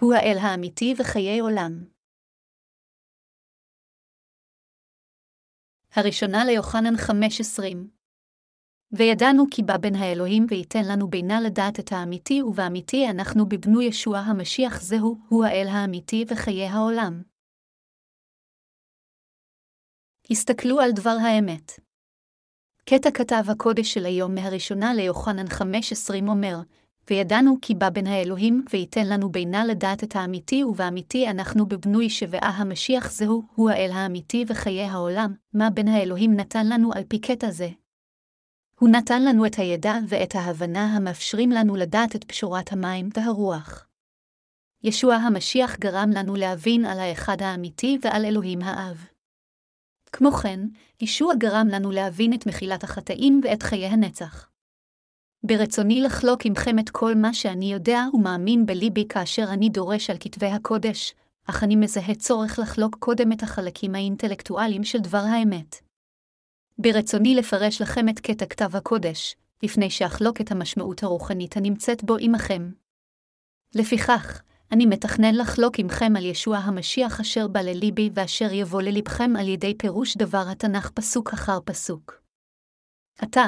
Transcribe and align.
הוא 0.00 0.14
האל 0.14 0.38
האמיתי 0.40 0.94
וחיי 0.98 1.40
עולם. 1.40 1.72
הראשונה 5.94 6.44
ליוחנן 6.44 6.94
5.20 6.94 7.62
וידענו 8.92 9.44
כי 9.50 9.62
בא 9.62 9.76
בין 9.76 9.94
האלוהים 9.94 10.46
וייתן 10.48 10.84
לנו 10.92 11.08
בינה 11.10 11.40
לדעת 11.46 11.80
את 11.80 11.92
האמיתי, 11.92 12.42
ובאמיתי 12.42 13.06
אנחנו 13.10 13.48
בבנו 13.48 13.82
ישוע 13.82 14.18
המשיח 14.18 14.80
זהו, 14.82 15.16
הוא 15.28 15.44
האל 15.44 15.66
האמיתי 15.68 16.24
וחיי 16.28 16.66
העולם. 16.66 17.22
הסתכלו 20.30 20.80
על 20.80 20.90
דבר 20.92 21.16
האמת. 21.26 21.72
קטע 22.84 23.10
כתב 23.10 23.44
הקודש 23.50 23.94
של 23.94 24.04
היום 24.04 24.34
מהראשונה 24.34 24.94
ליוחנן 24.94 25.46
5.20 25.46 26.28
אומר, 26.28 26.56
וידענו 27.10 27.56
כי 27.62 27.74
בא 27.74 27.90
בין 27.90 28.06
האלוהים, 28.06 28.64
וייתן 28.72 29.06
לנו 29.06 29.32
בינה 29.32 29.64
לדעת 29.64 30.04
את 30.04 30.16
האמיתי, 30.16 30.64
ובאמיתי 30.64 31.28
אנחנו 31.28 31.66
בבנוי 31.66 32.10
שבעה 32.10 32.50
המשיח 32.50 33.12
זהו, 33.12 33.42
הוא 33.54 33.70
האל 33.70 33.90
האמיתי 33.92 34.44
וחיי 34.48 34.84
העולם, 34.84 35.34
מה 35.54 35.70
בין 35.70 35.88
האלוהים 35.88 36.34
נתן 36.34 36.66
לנו 36.66 36.92
על 36.92 37.02
פי 37.08 37.18
קטע 37.18 37.50
זה. 37.50 37.68
הוא 38.78 38.88
נתן 38.88 39.24
לנו 39.24 39.46
את 39.46 39.54
הידע 39.54 39.94
ואת 40.08 40.34
ההבנה 40.34 40.96
המאפשרים 40.96 41.50
לנו 41.50 41.76
לדעת 41.76 42.16
את 42.16 42.24
פשורת 42.24 42.72
המים 42.72 43.08
והרוח. 43.14 43.86
ישוע 44.82 45.14
המשיח 45.14 45.76
גרם 45.76 46.10
לנו 46.10 46.36
להבין 46.36 46.84
על 46.84 46.98
האחד 46.98 47.42
האמיתי 47.42 47.98
ועל 48.02 48.24
אלוהים 48.24 48.62
האב. 48.62 49.06
כמו 50.12 50.32
כן, 50.32 50.60
ישוע 51.00 51.34
גרם 51.34 51.66
לנו 51.70 51.90
להבין 51.90 52.32
את 52.32 52.46
מחילת 52.46 52.84
החטאים 52.84 53.40
ואת 53.44 53.62
חיי 53.62 53.86
הנצח. 53.86 54.48
ברצוני 55.42 56.00
לחלוק 56.00 56.46
עמכם 56.46 56.78
את 56.78 56.90
כל 56.90 57.14
מה 57.14 57.34
שאני 57.34 57.72
יודע 57.72 58.00
ומאמין 58.14 58.66
בליבי 58.66 59.06
כאשר 59.08 59.44
אני 59.52 59.68
דורש 59.68 60.10
על 60.10 60.16
כתבי 60.20 60.46
הקודש, 60.46 61.14
אך 61.46 61.64
אני 61.64 61.76
מזהה 61.76 62.14
צורך 62.14 62.58
לחלוק 62.58 62.96
קודם 62.98 63.32
את 63.32 63.42
החלקים 63.42 63.94
האינטלקטואליים 63.94 64.84
של 64.84 64.98
דבר 64.98 65.18
האמת. 65.18 65.76
ברצוני 66.78 67.34
לפרש 67.34 67.82
לכם 67.82 68.08
את 68.08 68.20
קטע 68.20 68.46
כתב 68.46 68.76
הקודש, 68.76 69.36
לפני 69.62 69.90
שאחלוק 69.90 70.40
את 70.40 70.52
המשמעות 70.52 71.02
הרוחנית 71.02 71.56
הנמצאת 71.56 72.04
בו 72.04 72.16
עמכם. 72.20 72.70
לפיכך, 73.74 74.42
אני 74.72 74.86
מתכנן 74.86 75.34
לחלוק 75.34 75.78
עמכם 75.78 76.12
על 76.16 76.24
ישוע 76.24 76.56
המשיח 76.56 77.20
אשר 77.20 77.48
בא 77.48 77.60
לליבי 77.60 78.10
ואשר 78.12 78.52
יבוא 78.52 78.82
ללבכם 78.82 79.36
על 79.38 79.48
ידי 79.48 79.74
פירוש 79.78 80.16
דבר 80.16 80.44
התנ"ך 80.50 80.90
פסוק 80.90 81.32
אחר 81.32 81.58
פסוק. 81.64 82.22
עתה, 83.18 83.44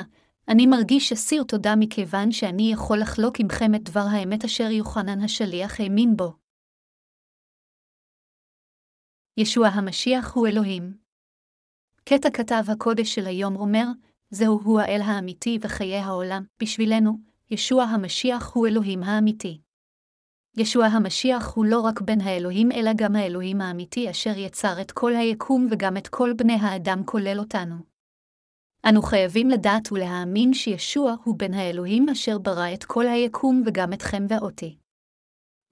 אני 0.52 0.66
מרגיש 0.66 1.12
אסיר 1.12 1.42
תודה 1.42 1.74
מכיוון 1.76 2.32
שאני 2.32 2.72
יכול 2.72 2.98
לחלוק 3.00 3.40
עמכם 3.40 3.74
את 3.74 3.82
דבר 3.82 4.04
האמת 4.10 4.44
אשר 4.44 4.70
יוחנן 4.70 5.24
השליח 5.24 5.80
האמין 5.80 6.16
בו. 6.16 6.32
ישוע 9.36 9.68
המשיח 9.68 10.32
הוא 10.34 10.46
אלוהים. 10.46 10.96
קטע 12.04 12.30
כתב 12.30 12.62
הקודש 12.72 13.14
של 13.14 13.26
היום 13.26 13.56
אומר, 13.56 13.84
זהו 14.30 14.60
הוא 14.64 14.80
האל 14.80 15.00
האמיתי 15.04 15.58
וחיי 15.62 15.96
העולם, 15.96 16.44
בשבילנו, 16.62 17.18
ישוע 17.50 17.82
המשיח 17.84 18.52
הוא 18.54 18.66
אלוהים 18.66 19.02
האמיתי. 19.02 19.60
ישוע 20.56 20.86
המשיח 20.86 21.54
הוא 21.54 21.64
לא 21.64 21.80
רק 21.80 22.00
בן 22.00 22.20
האלוהים, 22.20 22.72
אלא 22.72 22.90
גם 22.96 23.16
האלוהים 23.16 23.60
האמיתי 23.60 24.10
אשר 24.10 24.38
יצר 24.38 24.80
את 24.80 24.92
כל 24.92 25.12
היקום 25.16 25.66
וגם 25.70 25.96
את 25.96 26.08
כל 26.08 26.32
בני 26.36 26.56
האדם 26.60 27.02
כולל 27.04 27.38
אותנו. 27.38 27.89
אנו 28.88 29.02
חייבים 29.02 29.50
לדעת 29.50 29.92
ולהאמין 29.92 30.54
שישוע 30.54 31.14
הוא 31.24 31.38
בן 31.38 31.54
האלוהים 31.54 32.08
אשר 32.08 32.38
ברא 32.38 32.74
את 32.74 32.84
כל 32.84 33.06
היקום 33.06 33.62
וגם 33.66 33.92
אתכם 33.92 34.26
ואותי. 34.28 34.76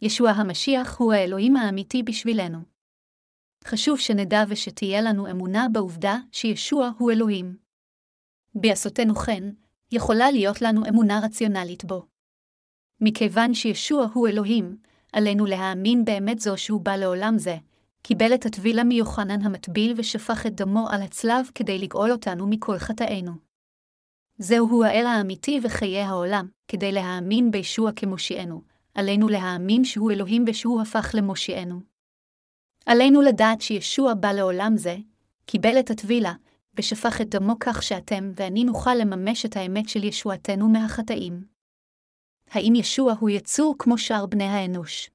ישוע 0.02 0.30
המשיח 0.30 0.98
הוא 0.98 1.12
האלוהים 1.12 1.56
האמיתי 1.56 2.02
בשבילנו. 2.02 2.58
חשוב 3.64 3.98
שנדע 3.98 4.44
ושתהיה 4.48 5.00
לנו 5.00 5.30
אמונה 5.30 5.66
בעובדה 5.72 6.16
שישוע 6.32 6.90
הוא 6.98 7.12
אלוהים. 7.12 7.56
בעשותנו 8.54 9.14
כן, 9.14 9.42
יכולה 9.92 10.30
להיות 10.30 10.62
לנו 10.62 10.82
אמונה 10.88 11.20
רציונלית 11.24 11.84
בו. 11.84 12.06
מכיוון 13.00 13.54
שישוע 13.54 14.06
הוא 14.14 14.28
אלוהים, 14.28 14.78
עלינו 15.12 15.46
להאמין 15.46 16.04
באמת 16.04 16.38
זו 16.38 16.56
שהוא 16.56 16.80
בא 16.80 16.96
לעולם 16.96 17.38
זה, 17.38 17.56
קיבל 18.02 18.34
את 18.34 18.46
הטבילה 18.46 18.84
מיוחנן 18.84 19.42
המטביל 19.42 19.94
ושפך 19.96 20.46
את 20.46 20.54
דמו 20.54 20.88
על 20.90 21.02
הצלב 21.02 21.50
כדי 21.54 21.78
לגאול 21.78 22.12
אותנו 22.12 22.46
מכל 22.46 22.78
חטאינו. 22.78 23.32
זהו 24.38 24.84
האל 24.84 25.06
האמיתי 25.06 25.60
וחיי 25.62 26.00
העולם, 26.02 26.48
כדי 26.68 26.92
להאמין 26.92 27.50
בישוע 27.50 27.92
כמושיענו, 27.96 28.62
עלינו 28.94 29.28
להאמין 29.28 29.84
שהוא 29.84 30.12
אלוהים 30.12 30.44
ושהוא 30.46 30.82
הפך 30.82 31.10
למושיענו. 31.14 31.80
עלינו 32.86 33.20
לדעת 33.20 33.60
שישוע 33.60 34.14
בא 34.14 34.32
לעולם 34.32 34.76
זה, 34.76 34.96
קיבל 35.46 35.80
את 35.80 35.90
הטבילה, 35.90 36.32
ושפך 36.74 37.20
את 37.20 37.28
דמו 37.28 37.54
כך 37.60 37.82
שאתם 37.82 38.32
ואני 38.36 38.64
נוכל 38.64 38.94
לממש 38.94 39.46
את 39.46 39.56
האמת 39.56 39.88
של 39.88 40.04
ישועתנו 40.04 40.68
מהחטאים. 40.68 41.44
האם 42.50 42.74
ישוע 42.74 43.12
הוא 43.20 43.30
יצור 43.30 43.74
כמו 43.78 43.98
שאר 43.98 44.26
בני 44.26 44.44
האנוש? 44.44 45.10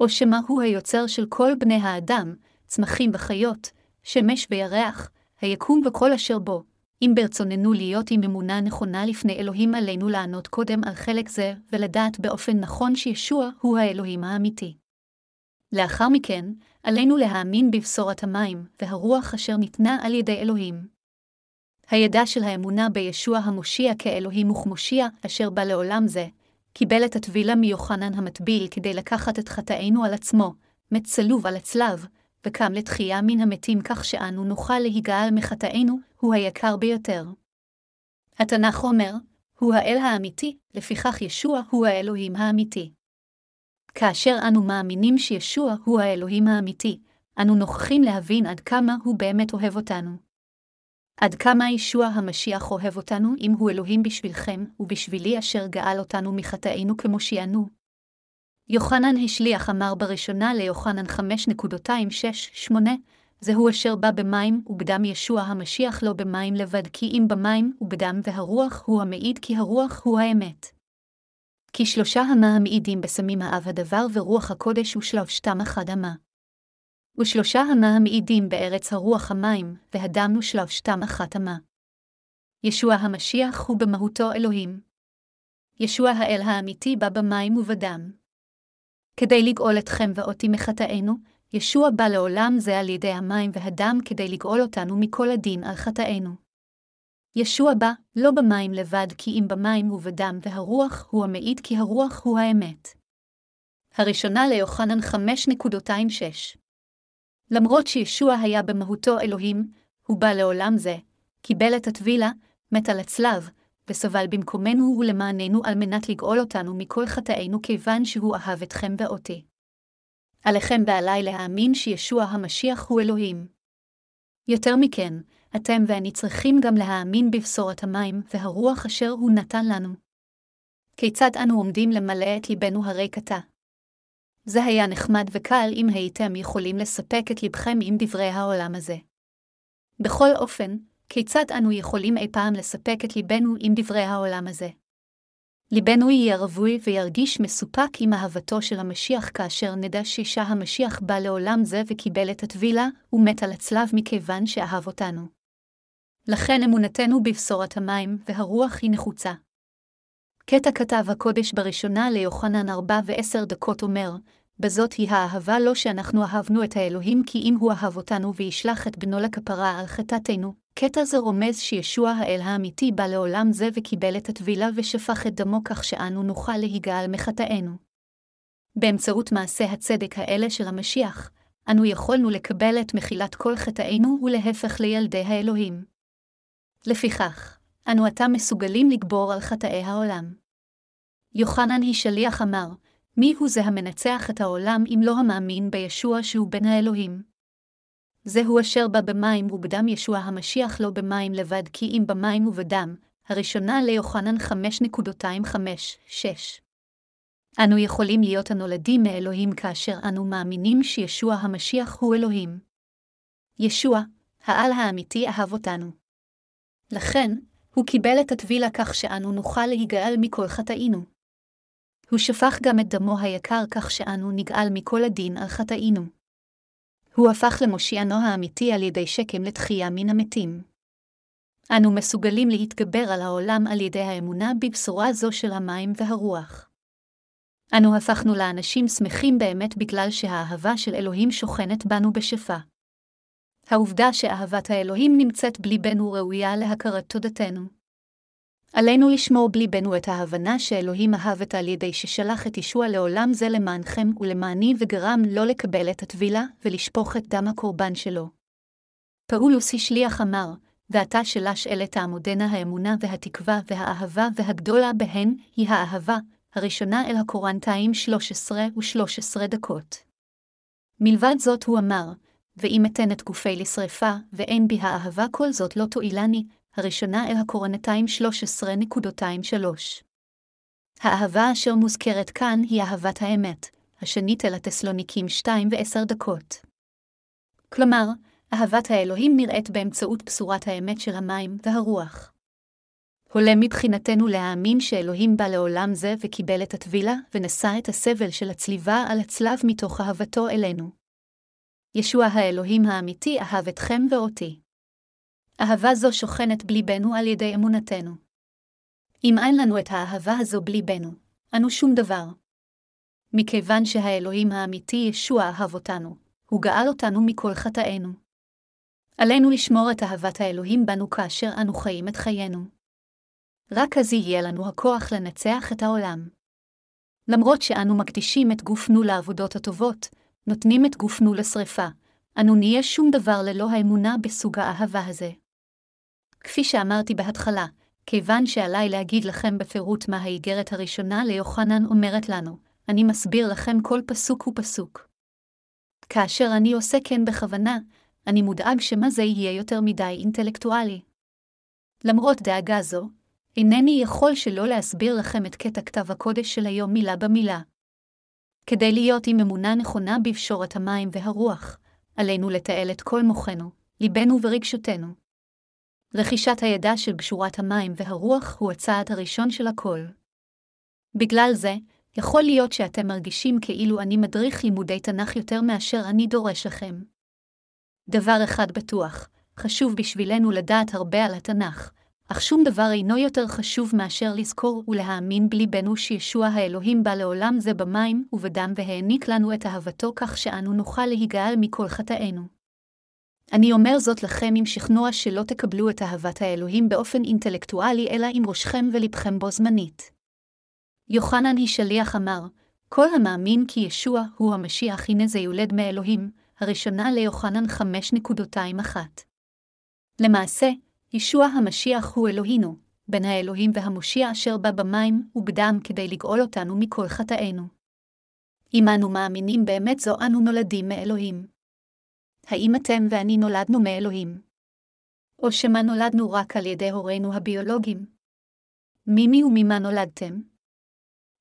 או 0.00 0.08
שמא 0.08 0.38
הוא 0.46 0.62
היוצר 0.62 1.06
של 1.06 1.26
כל 1.28 1.52
בני 1.58 1.74
האדם, 1.74 2.34
צמחים 2.66 3.10
וחיות, 3.14 3.70
שמש 4.02 4.46
וירח, 4.50 5.10
היקום 5.40 5.82
וכל 5.86 6.12
אשר 6.12 6.38
בו, 6.38 6.64
אם 7.02 7.12
ברצוננו 7.14 7.72
להיות 7.72 8.10
עם 8.10 8.22
אמונה 8.22 8.60
נכונה 8.60 9.06
לפני 9.06 9.36
אלוהים 9.36 9.74
עלינו 9.74 10.08
לענות 10.08 10.48
קודם 10.48 10.84
על 10.84 10.94
חלק 10.94 11.28
זה, 11.28 11.54
ולדעת 11.72 12.20
באופן 12.20 12.60
נכון 12.60 12.96
שישוע 12.96 13.50
הוא 13.60 13.78
האלוהים 13.78 14.24
האמיתי. 14.24 14.76
לאחר 15.72 16.08
מכן, 16.08 16.44
עלינו 16.82 17.16
להאמין 17.16 17.70
בבשורת 17.70 18.22
המים 18.24 18.64
והרוח 18.82 19.34
אשר 19.34 19.56
ניתנה 19.56 19.98
על 20.02 20.14
ידי 20.14 20.36
אלוהים. 20.36 20.86
הידע 21.90 22.26
של 22.26 22.42
האמונה 22.42 22.88
בישוע 22.88 23.38
המושיע 23.38 23.92
כאלוהים 23.98 24.50
וכמושיע, 24.50 25.06
אשר 25.26 25.50
בא 25.50 25.64
לעולם 25.64 26.08
זה, 26.08 26.26
קיבל 26.72 27.04
את 27.04 27.16
הטבילה 27.16 27.54
מיוחנן 27.54 28.14
המטביל 28.14 28.68
כדי 28.70 28.94
לקחת 28.94 29.38
את 29.38 29.48
חטאינו 29.48 30.04
על 30.04 30.14
עצמו, 30.14 30.54
מת 30.92 31.04
צלוב 31.04 31.46
על 31.46 31.56
הצלב, 31.56 32.06
וקם 32.46 32.72
לתחייה 32.72 33.22
מן 33.22 33.40
המתים 33.40 33.80
כך 33.82 34.04
שאנו 34.04 34.44
נוכל 34.44 34.78
להיגאל 34.78 35.28
מחטאינו, 35.32 35.98
הוא 36.20 36.34
היקר 36.34 36.76
ביותר. 36.76 37.24
התנ"ך 38.38 38.84
אומר, 38.84 39.12
הוא 39.58 39.74
האל 39.74 39.96
האמיתי, 39.96 40.56
לפיכך 40.74 41.22
ישוע 41.22 41.62
הוא 41.70 41.86
האלוהים 41.86 42.36
האמיתי. 42.36 42.92
כאשר 43.94 44.36
אנו 44.48 44.62
מאמינים 44.62 45.18
שישוע 45.18 45.74
הוא 45.84 46.00
האלוהים 46.00 46.48
האמיתי, 46.48 47.00
אנו 47.38 47.54
נוכחים 47.54 48.02
להבין 48.02 48.46
עד 48.46 48.60
כמה 48.60 48.96
הוא 49.04 49.18
באמת 49.18 49.52
אוהב 49.52 49.76
אותנו. 49.76 50.29
עד 51.20 51.34
כמה 51.34 51.70
ישוע 51.70 52.06
המשיח 52.06 52.70
אוהב 52.70 52.96
אותנו 52.96 53.34
אם 53.40 53.52
הוא 53.52 53.70
אלוהים 53.70 54.02
בשבילכם, 54.02 54.64
ובשבילי 54.80 55.38
אשר 55.38 55.66
גאל 55.66 55.98
אותנו 55.98 56.32
מחטאינו 56.32 56.96
כמושיענו. 56.96 57.68
יוחנן 58.68 59.14
השליח 59.24 59.70
אמר 59.70 59.94
בראשונה 59.94 60.54
ליוחנן 60.54 61.06
5.26-8, 61.06 62.74
זהו 63.40 63.68
אשר 63.68 63.96
בא 63.96 64.10
במים 64.10 64.62
ובדם 64.66 65.04
ישוע 65.04 65.40
המשיח 65.40 66.02
לא 66.02 66.12
במים 66.12 66.54
לבד 66.54 66.86
כי 66.92 67.06
אם 67.06 67.24
במים 67.28 67.72
ובדם 67.80 68.20
והרוח 68.24 68.82
הוא 68.86 69.02
המעיד 69.02 69.38
כי 69.42 69.56
הרוח 69.56 70.00
הוא 70.04 70.20
האמת. 70.20 70.66
כי 71.72 71.86
שלושה 71.86 72.20
המה 72.20 72.56
המעידים 72.56 73.00
בסמים 73.00 73.42
האב 73.42 73.68
הדבר 73.68 74.06
ורוח 74.12 74.50
הקודש 74.50 74.96
ושלושתם 74.96 75.60
אחד 75.60 75.90
המה. 75.90 76.12
ושלושה 77.20 77.60
המה 77.60 77.96
המעידים 77.96 78.48
בארץ 78.48 78.92
הרוח 78.92 79.30
המים, 79.30 79.76
והדם 79.94 80.36
ושלושתם 80.38 81.02
אחת 81.02 81.36
המה. 81.36 81.56
ישוע 82.64 82.94
המשיח 82.94 83.60
הוא 83.66 83.78
במהותו 83.78 84.32
אלוהים. 84.32 84.80
ישוע 85.80 86.10
האל 86.10 86.40
האמיתי 86.44 86.96
בא 86.96 87.08
במים 87.08 87.56
ובדם. 87.56 88.12
כדי 89.16 89.42
לגאול 89.42 89.78
אתכם 89.78 90.10
ואותי 90.14 90.48
מחטאינו, 90.48 91.14
ישוע 91.52 91.90
בא 91.96 92.08
לעולם 92.08 92.54
זה 92.58 92.78
על 92.78 92.88
ידי 92.88 93.12
המים 93.12 93.50
והדם 93.54 93.98
כדי 94.04 94.28
לגאול 94.28 94.60
אותנו 94.60 94.96
מכל 95.00 95.30
הדין 95.30 95.64
על 95.64 95.74
חטאינו. 95.74 96.30
ישוע 97.36 97.74
בא 97.74 97.92
לא 98.16 98.30
במים 98.30 98.72
לבד 98.72 99.06
כי 99.18 99.30
אם 99.30 99.48
במים 99.48 99.92
ובדם 99.92 100.38
והרוח 100.42 101.06
הוא 101.10 101.24
המעיד 101.24 101.60
כי 101.60 101.76
הרוח 101.76 102.20
הוא 102.24 102.38
האמת. 102.38 102.88
הראשונה 103.96 104.48
ליוחנן 104.48 104.98
5.26 104.98 106.59
למרות 107.50 107.86
שישוע 107.86 108.34
היה 108.34 108.62
במהותו 108.62 109.20
אלוהים, 109.20 109.72
הוא 110.06 110.16
בא 110.16 110.32
לעולם 110.32 110.78
זה, 110.78 110.96
קיבל 111.42 111.76
את 111.76 111.86
הטבילה, 111.86 112.30
מת 112.72 112.88
על 112.88 113.00
הצלב, 113.00 113.50
וסבל 113.88 114.26
במקומנו 114.30 114.96
ולמעננו 114.98 115.62
על 115.64 115.74
מנת 115.74 116.08
לגאול 116.08 116.40
אותנו 116.40 116.74
מכל 116.74 117.06
חטאינו 117.06 117.62
כיוון 117.62 118.04
שהוא 118.04 118.36
אהב 118.36 118.62
אתכם 118.62 118.94
ואותי. 118.98 119.44
עליכם 120.44 120.82
ועליי 120.86 121.22
להאמין 121.22 121.74
שישוע 121.74 122.24
המשיח 122.24 122.86
הוא 122.88 123.00
אלוהים. 123.00 123.46
יותר 124.48 124.76
מכן, 124.76 125.14
אתם 125.56 125.82
ואני 125.86 126.12
צריכים 126.12 126.60
גם 126.62 126.74
להאמין 126.74 127.30
בבשורת 127.30 127.82
המים 127.84 128.22
והרוח 128.34 128.86
אשר 128.86 129.08
הוא 129.08 129.30
נתן 129.30 129.66
לנו. 129.66 129.94
כיצד 130.96 131.30
אנו 131.42 131.56
עומדים 131.58 131.90
למלא 131.90 132.36
את 132.36 132.48
ליבנו 132.48 132.84
הרי 132.84 133.08
קטע? 133.08 133.38
זה 134.44 134.64
היה 134.64 134.86
נחמד 134.86 135.24
וקל 135.32 135.70
אם 135.72 135.88
הייתם 135.88 136.36
יכולים 136.36 136.76
לספק 136.76 137.22
את 137.30 137.42
לבכם 137.42 137.78
עם 137.82 137.94
דברי 137.98 138.28
העולם 138.28 138.74
הזה. 138.74 138.96
בכל 140.00 140.28
אופן, 140.36 140.76
כיצד 141.08 141.44
אנו 141.58 141.72
יכולים 141.72 142.18
אי 142.18 142.28
פעם 142.32 142.54
לספק 142.54 142.98
את 143.04 143.16
ליבנו 143.16 143.54
עם 143.60 143.72
דברי 143.76 144.02
העולם 144.02 144.46
הזה? 144.48 144.68
ליבנו 145.72 146.10
יהיה 146.10 146.36
רווי 146.36 146.78
וירגיש 146.84 147.40
מסופק 147.40 147.90
עם 148.00 148.12
אהבתו 148.12 148.62
של 148.62 148.78
המשיח 148.78 149.30
כאשר 149.34 149.74
נדע 149.74 150.04
שאישה 150.04 150.42
המשיח 150.42 151.00
בא 151.00 151.18
לעולם 151.18 151.64
זה 151.64 151.82
וקיבל 151.86 152.30
את 152.30 152.42
הטבילה, 152.42 152.88
ומת 153.12 153.42
על 153.42 153.52
הצלב 153.52 153.88
מכיוון 153.92 154.46
שאהב 154.46 154.86
אותנו. 154.86 155.22
לכן 156.28 156.62
אמונתנו 156.62 157.22
בבשורת 157.22 157.76
המים 157.76 158.18
והרוח 158.28 158.78
היא 158.82 158.90
נחוצה. 158.90 159.32
קטע 160.50 160.70
כתב 160.72 161.04
הקודש 161.08 161.52
בראשונה 161.52 162.10
ליוחנן 162.10 162.68
ארבע 162.68 163.00
ועשר 163.04 163.44
דקות 163.44 163.82
אומר, 163.82 164.12
בזאת 164.58 164.92
היא 164.92 165.10
האהבה 165.10 165.58
לא 165.58 165.74
שאנחנו 165.74 166.24
אהבנו 166.24 166.64
את 166.64 166.76
האלוהים 166.76 167.22
כי 167.26 167.38
אם 167.38 167.56
הוא 167.60 167.72
אהב 167.72 167.96
אותנו 167.96 168.34
וישלח 168.34 168.86
את 168.86 168.98
בנו 168.98 169.18
לכפרה 169.18 169.78
על 169.78 169.86
חטאתנו. 169.86 170.54
קטע 170.74 171.04
זה 171.04 171.18
רומז 171.18 171.58
שישוע 171.58 172.10
האל 172.10 172.40
האמיתי 172.40 172.92
בא 172.92 173.06
לעולם 173.06 173.52
זה 173.52 173.68
וקיבל 173.74 174.16
את 174.16 174.28
הטבילה 174.28 174.68
ושפך 174.76 175.26
את 175.26 175.34
דמו 175.34 175.64
כך 175.64 175.84
שאנו 175.84 176.22
נוכל 176.22 176.56
להיגאל 176.56 177.06
מחטאינו. 177.08 177.72
באמצעות 178.76 179.32
מעשי 179.32 179.64
הצדק 179.64 180.18
האלה 180.18 180.50
של 180.50 180.68
המשיח, 180.68 181.30
אנו 181.70 181.84
יכולנו 181.84 182.30
לקבל 182.30 182.80
את 182.80 182.94
מחילת 182.94 183.34
כל 183.34 183.56
חטאינו 183.56 184.18
ולהפך 184.22 184.80
לילדי 184.80 185.22
האלוהים. 185.22 185.84
לפיכך, 186.86 187.58
אנו 187.88 188.06
עתה 188.06 188.28
מסוגלים 188.28 188.90
לגבור 188.90 189.32
על 189.32 189.40
חטאי 189.40 189.82
העולם. 189.82 190.39
יוחנן 191.34 191.82
היא 191.82 191.94
שליח 191.94 192.42
אמר, 192.42 192.66
מי 193.16 193.34
הוא 193.38 193.48
זה 193.48 193.64
המנצח 193.64 194.30
את 194.30 194.40
העולם 194.40 194.84
אם 194.86 195.00
לא 195.02 195.18
המאמין 195.18 195.70
בישוע 195.70 196.22
שהוא 196.22 196.50
בן 196.50 196.64
האלוהים? 196.64 197.22
זהו 198.24 198.60
אשר 198.60 198.88
בא 198.88 199.00
במים 199.00 199.50
ובדם 199.50 199.88
ישוע 199.88 200.18
המשיח 200.18 200.80
לא 200.80 200.90
במים 200.90 201.32
לבד 201.32 201.62
כי 201.72 201.86
אם 201.86 202.04
במים 202.06 202.46
ובדם, 202.48 202.96
הראשונה 203.28 203.82
ליוחנן 203.82 204.36
5.25-6. 204.36 204.46
אנו 207.64 207.78
יכולים 207.78 208.20
להיות 208.20 208.50
הנולדים 208.50 209.02
מאלוהים 209.02 209.52
כאשר 209.52 209.98
אנו 210.08 210.24
מאמינים 210.24 210.82
שישוע 210.82 211.34
המשיח 211.34 211.96
הוא 212.00 212.14
אלוהים. 212.14 212.58
ישוע, 213.58 214.00
העל 214.44 214.72
האמיתי 214.72 215.28
אהב 215.28 215.52
אותנו. 215.52 215.90
לכן, 216.92 217.36
הוא 217.74 217.86
קיבל 217.86 218.20
את 218.20 218.32
הטבילה 218.32 218.70
כך 218.70 218.94
שאנו 218.94 219.32
נוכל 219.32 219.66
להיגאל 219.66 220.14
מכל 220.18 220.48
חטאינו. 220.48 221.19
הוא 222.10 222.18
שפך 222.18 222.58
גם 222.62 222.80
את 222.80 222.88
דמו 222.88 223.18
היקר 223.18 223.64
כך 223.70 223.90
שאנו 223.90 224.30
נגאל 224.32 224.68
מכל 224.72 225.04
הדין 225.04 225.36
על 225.36 225.48
חטאינו. 225.48 226.02
הוא 227.14 227.30
הפך 227.30 227.62
למושיענו 227.62 228.14
האמיתי 228.14 228.72
על 228.72 228.82
ידי 228.82 229.06
שקם 229.06 229.42
לתחייה 229.42 229.90
מן 229.90 230.10
המתים. 230.10 230.62
אנו 231.76 231.90
מסוגלים 231.90 232.48
להתגבר 232.48 233.12
על 233.12 233.20
העולם 233.20 233.66
על 233.66 233.80
ידי 233.80 234.00
האמונה 234.00 234.52
בבשורה 234.60 235.12
זו 235.12 235.32
של 235.32 235.52
המים 235.52 235.92
והרוח. 235.96 236.70
אנו 237.78 237.96
הפכנו 237.96 238.34
לאנשים 238.34 238.88
שמחים 238.88 239.38
באמת 239.38 239.76
בגלל 239.76 240.10
שהאהבה 240.10 240.76
של 240.76 240.94
אלוהים 240.94 241.30
שוכנת 241.30 241.86
בנו 241.86 242.12
בשפע. 242.12 242.56
העובדה 243.66 244.12
שאהבת 244.12 244.70
האלוהים 244.70 245.16
נמצאת 245.16 245.60
בליבנו 245.60 246.12
ראויה 246.12 246.56
להכרת 246.56 247.08
תודתנו. 247.08 247.79
עלינו 248.72 249.08
לשמור 249.08 249.48
בליבנו 249.48 249.96
את 249.96 250.08
ההבנה 250.08 250.58
שאלוהים 250.58 251.14
אהבת 251.14 251.54
על 251.54 251.68
ידי 251.68 251.92
ששלח 251.92 252.46
את 252.46 252.58
ישוע 252.58 252.88
לעולם 252.88 253.32
זה 253.32 253.48
למענכם 253.48 254.10
ולמעני 254.20 254.74
וגרם 254.78 255.22
לא 255.30 255.44
לקבל 255.46 255.90
את 255.90 256.02
הטבילה 256.02 256.44
ולשפוך 256.64 257.16
את 257.16 257.28
דם 257.28 257.48
הקורבן 257.48 257.94
שלו. 257.94 258.28
פאולוס 259.26 259.74
השליח 259.74 260.20
אמר, 260.20 260.52
ועתה 260.90 261.24
שלש 261.24 261.66
אלה 261.66 261.86
תעמודנה 261.86 262.46
האמונה 262.46 262.94
והתקווה 263.00 263.60
והאהבה 263.70 264.28
והגדולה 264.36 264.92
בהן 264.92 265.34
היא 265.56 265.68
האהבה, 265.68 266.18
הראשונה 266.54 267.10
אל 267.10 267.16
הקורנטיים 267.16 267.94
13 267.94 268.66
ו-13 268.76 269.46
דקות. 269.46 269.96
מלבד 271.00 271.34
זאת 271.38 271.64
הוא 271.64 271.78
אמר, 271.78 272.12
ואם 272.56 272.86
אתן 272.86 273.12
את 273.12 273.22
גופי 273.22 273.56
לשרפה, 273.56 274.12
ואין 274.32 274.68
בי 274.68 274.78
האהבה 274.80 275.26
כל 275.30 275.52
זאת 275.52 275.76
לא 275.76 275.84
תועילני, 275.84 276.44
הראשונה 276.76 277.30
אל 277.30 277.36
הקורנתיים 277.36 278.04
13.23. 278.04 280.02
האהבה 281.00 281.52
אשר 281.52 281.74
מוזכרת 281.74 282.30
כאן 282.30 282.60
היא 282.62 282.82
אהבת 282.82 283.22
האמת, 283.22 283.66
השנית 284.02 284.44
אל 284.44 284.54
התסלוניקים 284.54 285.28
2 285.28 285.68
ו-10 285.72 286.04
דקות. 286.04 286.56
כלומר, 287.68 288.04
אהבת 288.54 288.90
האלוהים 288.90 289.36
נראית 289.36 289.70
באמצעות 289.70 290.22
בשורת 290.24 290.68
האמת 290.68 291.00
של 291.00 291.14
המים 291.14 291.58
והרוח. 291.66 292.32
הולם 293.32 293.60
מבחינתנו 293.60 294.26
להאמין 294.26 294.80
שאלוהים 294.80 295.36
בא 295.36 295.48
לעולם 295.48 295.94
זה 295.94 296.14
וקיבל 296.20 296.62
את 296.62 296.74
הטבילה, 296.74 297.14
ונשא 297.34 297.68
את 297.78 297.88
הסבל 297.88 298.30
של 298.30 298.50
הצליבה 298.50 299.04
על 299.08 299.20
הצלב 299.20 299.58
מתוך 299.64 300.00
אהבתו 300.00 300.48
אלינו. 300.48 300.90
ישוע 301.94 302.24
האלוהים 302.26 302.86
האמיתי 302.86 303.38
אהב 303.40 303.68
אתכם 303.68 304.02
ואותי. 304.10 304.59
אהבה 305.60 305.94
זו 305.94 306.12
שוכנת 306.12 306.64
בליבנו 306.64 307.14
על 307.14 307.26
ידי 307.26 307.54
אמונתנו. 307.54 308.14
אם 309.24 309.38
אין 309.38 309.56
לנו 309.56 309.78
את 309.78 309.86
האהבה 309.90 310.38
הזו 310.38 310.60
בליבנו, 310.60 311.10
אנו 311.56 311.70
שום 311.70 311.94
דבר. 311.94 312.24
מכיוון 313.32 313.84
שהאלוהים 313.84 314.52
האמיתי 314.52 314.96
ישוע 314.96 315.42
אהב 315.42 315.74
אותנו, 315.74 316.16
הוא 316.50 316.62
גאל 316.62 316.88
אותנו 316.88 317.20
מכל 317.20 317.54
חטאינו. 317.54 318.08
עלינו 319.18 319.50
לשמור 319.50 319.90
את 319.90 320.02
אהבת 320.02 320.40
האלוהים 320.40 320.86
בנו 320.86 321.10
כאשר 321.10 321.50
אנו 321.60 321.74
חיים 321.74 322.08
את 322.08 322.16
חיינו. 322.16 322.64
רק 323.72 323.98
אז 323.98 324.12
יהיה 324.12 324.42
לנו 324.42 324.68
הכוח 324.68 325.12
לנצח 325.12 325.72
את 325.72 325.82
העולם. 325.82 326.28
למרות 327.28 327.62
שאנו 327.62 327.96
מקדישים 327.96 328.52
את 328.52 328.62
גופנו 328.62 329.02
לעבודות 329.02 329.56
הטובות, 329.56 330.08
נותנים 330.46 330.86
את 330.86 330.96
גופנו 330.96 331.34
לשרפה, 331.34 331.86
אנו 332.40 332.54
נהיה 332.54 332.82
שום 332.82 333.10
דבר 333.10 333.42
ללא 333.44 333.70
האמונה 333.70 334.16
בסוג 334.22 334.58
האהבה 334.58 335.06
הזה. 335.06 335.30
כפי 336.44 336.64
שאמרתי 336.64 337.14
בהתחלה, 337.14 337.66
כיוון 338.06 338.46
שעליי 338.46 338.88
להגיד 338.88 339.24
לכם 339.24 339.58
בפירוט 339.58 340.08
מה 340.08 340.16
האיגרת 340.16 340.72
הראשונה 340.72 341.24
ליוחנן 341.24 341.84
אומרת 341.84 342.28
לנו, 342.28 342.56
אני 342.88 343.04
מסביר 343.04 343.48
לכם 343.52 343.80
כל 343.82 344.00
פסוק 344.06 344.46
ופסוק. 344.46 345.08
כאשר 346.08 346.48
אני 346.56 346.72
עושה 346.72 346.98
כן 347.04 347.24
בכוונה, 347.24 347.78
אני 348.26 348.42
מודאג 348.42 348.80
שמה 348.80 349.10
זה 349.10 349.22
יהיה 349.22 349.52
יותר 349.52 349.80
מדי 349.80 350.16
אינטלקטואלי. 350.18 351.00
למרות 352.04 352.42
דאגה 352.42 352.82
זו, 352.82 353.08
אינני 353.56 354.00
יכול 354.02 354.34
שלא 354.34 354.66
להסביר 354.66 355.14
לכם 355.14 355.46
את 355.46 355.56
קטע 355.56 355.80
כתב 355.82 356.10
הקודש 356.10 356.54
של 356.54 356.66
היום 356.66 356.92
מילה 356.92 357.16
במילה. 357.16 357.60
כדי 358.66 358.92
להיות 358.92 359.26
עם 359.26 359.40
אמונה 359.40 359.74
נכונה 359.74 360.16
בפשורת 360.24 360.76
המים 360.76 361.08
והרוח, 361.12 361.78
עלינו 362.16 362.50
לתעל 362.50 362.90
את 362.90 363.02
כל 363.02 363.22
מוחנו, 363.22 363.70
ליבנו 364.00 364.38
ורגשותינו. 364.42 365.06
רכישת 366.14 366.62
הידע 366.62 366.96
של 366.96 367.12
גשורת 367.12 367.58
המים 367.58 367.92
והרוח 367.96 368.56
הוא 368.58 368.72
הצעד 368.72 369.12
הראשון 369.12 369.50
של 369.50 369.66
הכל. 369.66 370.00
בגלל 371.14 371.50
זה, 371.54 371.74
יכול 372.18 372.42
להיות 372.42 372.72
שאתם 372.72 373.06
מרגישים 373.06 373.58
כאילו 373.60 374.00
אני 374.00 374.16
מדריך 374.16 374.64
לימודי 374.64 375.00
תנ"ך 375.00 375.36
יותר 375.36 375.62
מאשר 375.62 376.02
אני 376.06 376.26
דורש 376.26 376.66
לכם. 376.66 377.02
דבר 378.08 378.40
אחד 378.44 378.72
בטוח, 378.72 379.28
חשוב 379.58 379.96
בשבילנו 379.96 380.50
לדעת 380.50 380.94
הרבה 380.94 381.24
על 381.24 381.34
התנ"ך, 381.34 381.90
אך 382.28 382.42
שום 382.42 382.64
דבר 382.64 382.90
אינו 382.92 383.18
יותר 383.18 383.46
חשוב 383.48 383.90
מאשר 383.96 384.32
לזכור 384.34 384.84
ולהאמין 384.88 385.48
בליבנו 385.48 385.96
שישוע 385.96 386.46
האלוהים 386.46 387.02
בא 387.02 387.14
לעולם 387.14 387.56
זה 387.58 387.74
במים 387.74 388.24
ובדם 388.32 388.72
והעניק 388.76 389.28
לנו 389.28 389.54
את 389.54 389.66
אהבתו 389.66 390.12
כך 390.16 390.38
שאנו 390.38 390.72
נוכל 390.72 391.06
להיגאל 391.06 391.54
מכל 391.60 391.88
חטאינו. 391.88 392.59
אני 393.52 393.72
אומר 393.72 393.98
זאת 393.98 394.22
לכם 394.22 394.54
עם 394.56 394.66
שכנוע 394.66 395.12
שלא 395.12 395.42
תקבלו 395.42 395.90
את 395.90 396.02
אהבת 396.02 396.42
האלוהים 396.42 396.88
באופן 396.88 397.24
אינטלקטואלי, 397.24 398.08
אלא 398.08 398.26
עם 398.34 398.48
ראשכם 398.48 398.88
ולבכם 398.92 399.38
בו 399.38 399.50
זמנית. 399.50 400.10
יוחנן 401.08 401.56
היא 401.56 401.66
שליח 401.66 402.16
אמר, 402.16 402.40
כל 402.88 403.14
המאמין 403.14 403.64
כי 403.68 403.80
ישוע 403.80 404.22
הוא 404.36 404.54
המשיח 404.54 405.08
הנה 405.08 405.26
זה 405.26 405.38
יולד 405.38 405.72
מאלוהים, 405.72 406.30
הראשונה 406.60 407.12
ליוחנן 407.12 407.64
5.21. 407.64 408.96
למעשה, 410.20 410.70
ישוע 411.12 411.46
המשיח 411.46 412.12
הוא 412.14 412.28
אלוהינו, 412.28 412.76
בין 413.08 413.24
האלוהים 413.24 413.70
והמושיע 413.74 414.32
אשר 414.32 414.56
בא 414.56 414.70
במים 414.70 415.28
ובדם 415.36 415.78
כדי 415.84 416.08
לגאול 416.08 416.40
אותנו 416.40 416.76
מכל 416.76 417.08
חטאינו. 417.08 417.62
אם 418.74 418.88
אנו 418.88 419.08
מאמינים 419.08 419.64
באמת 419.64 419.98
זו 419.98 420.16
אנו 420.26 420.40
נולדים 420.40 420.88
מאלוהים. 420.88 421.59
האם 422.46 422.76
אתם 422.76 423.06
ואני 423.10 423.36
נולדנו 423.36 423.80
מאלוהים? 423.80 424.40
או 425.38 425.52
שמא 425.52 425.78
נולדנו 425.78 426.30
רק 426.30 426.56
על 426.56 426.66
ידי 426.66 426.90
הורינו 426.90 427.34
הביולוגיים? 427.34 428.06
ממי 429.06 429.44
וממה 429.44 429.78
נולדתם? 429.78 430.40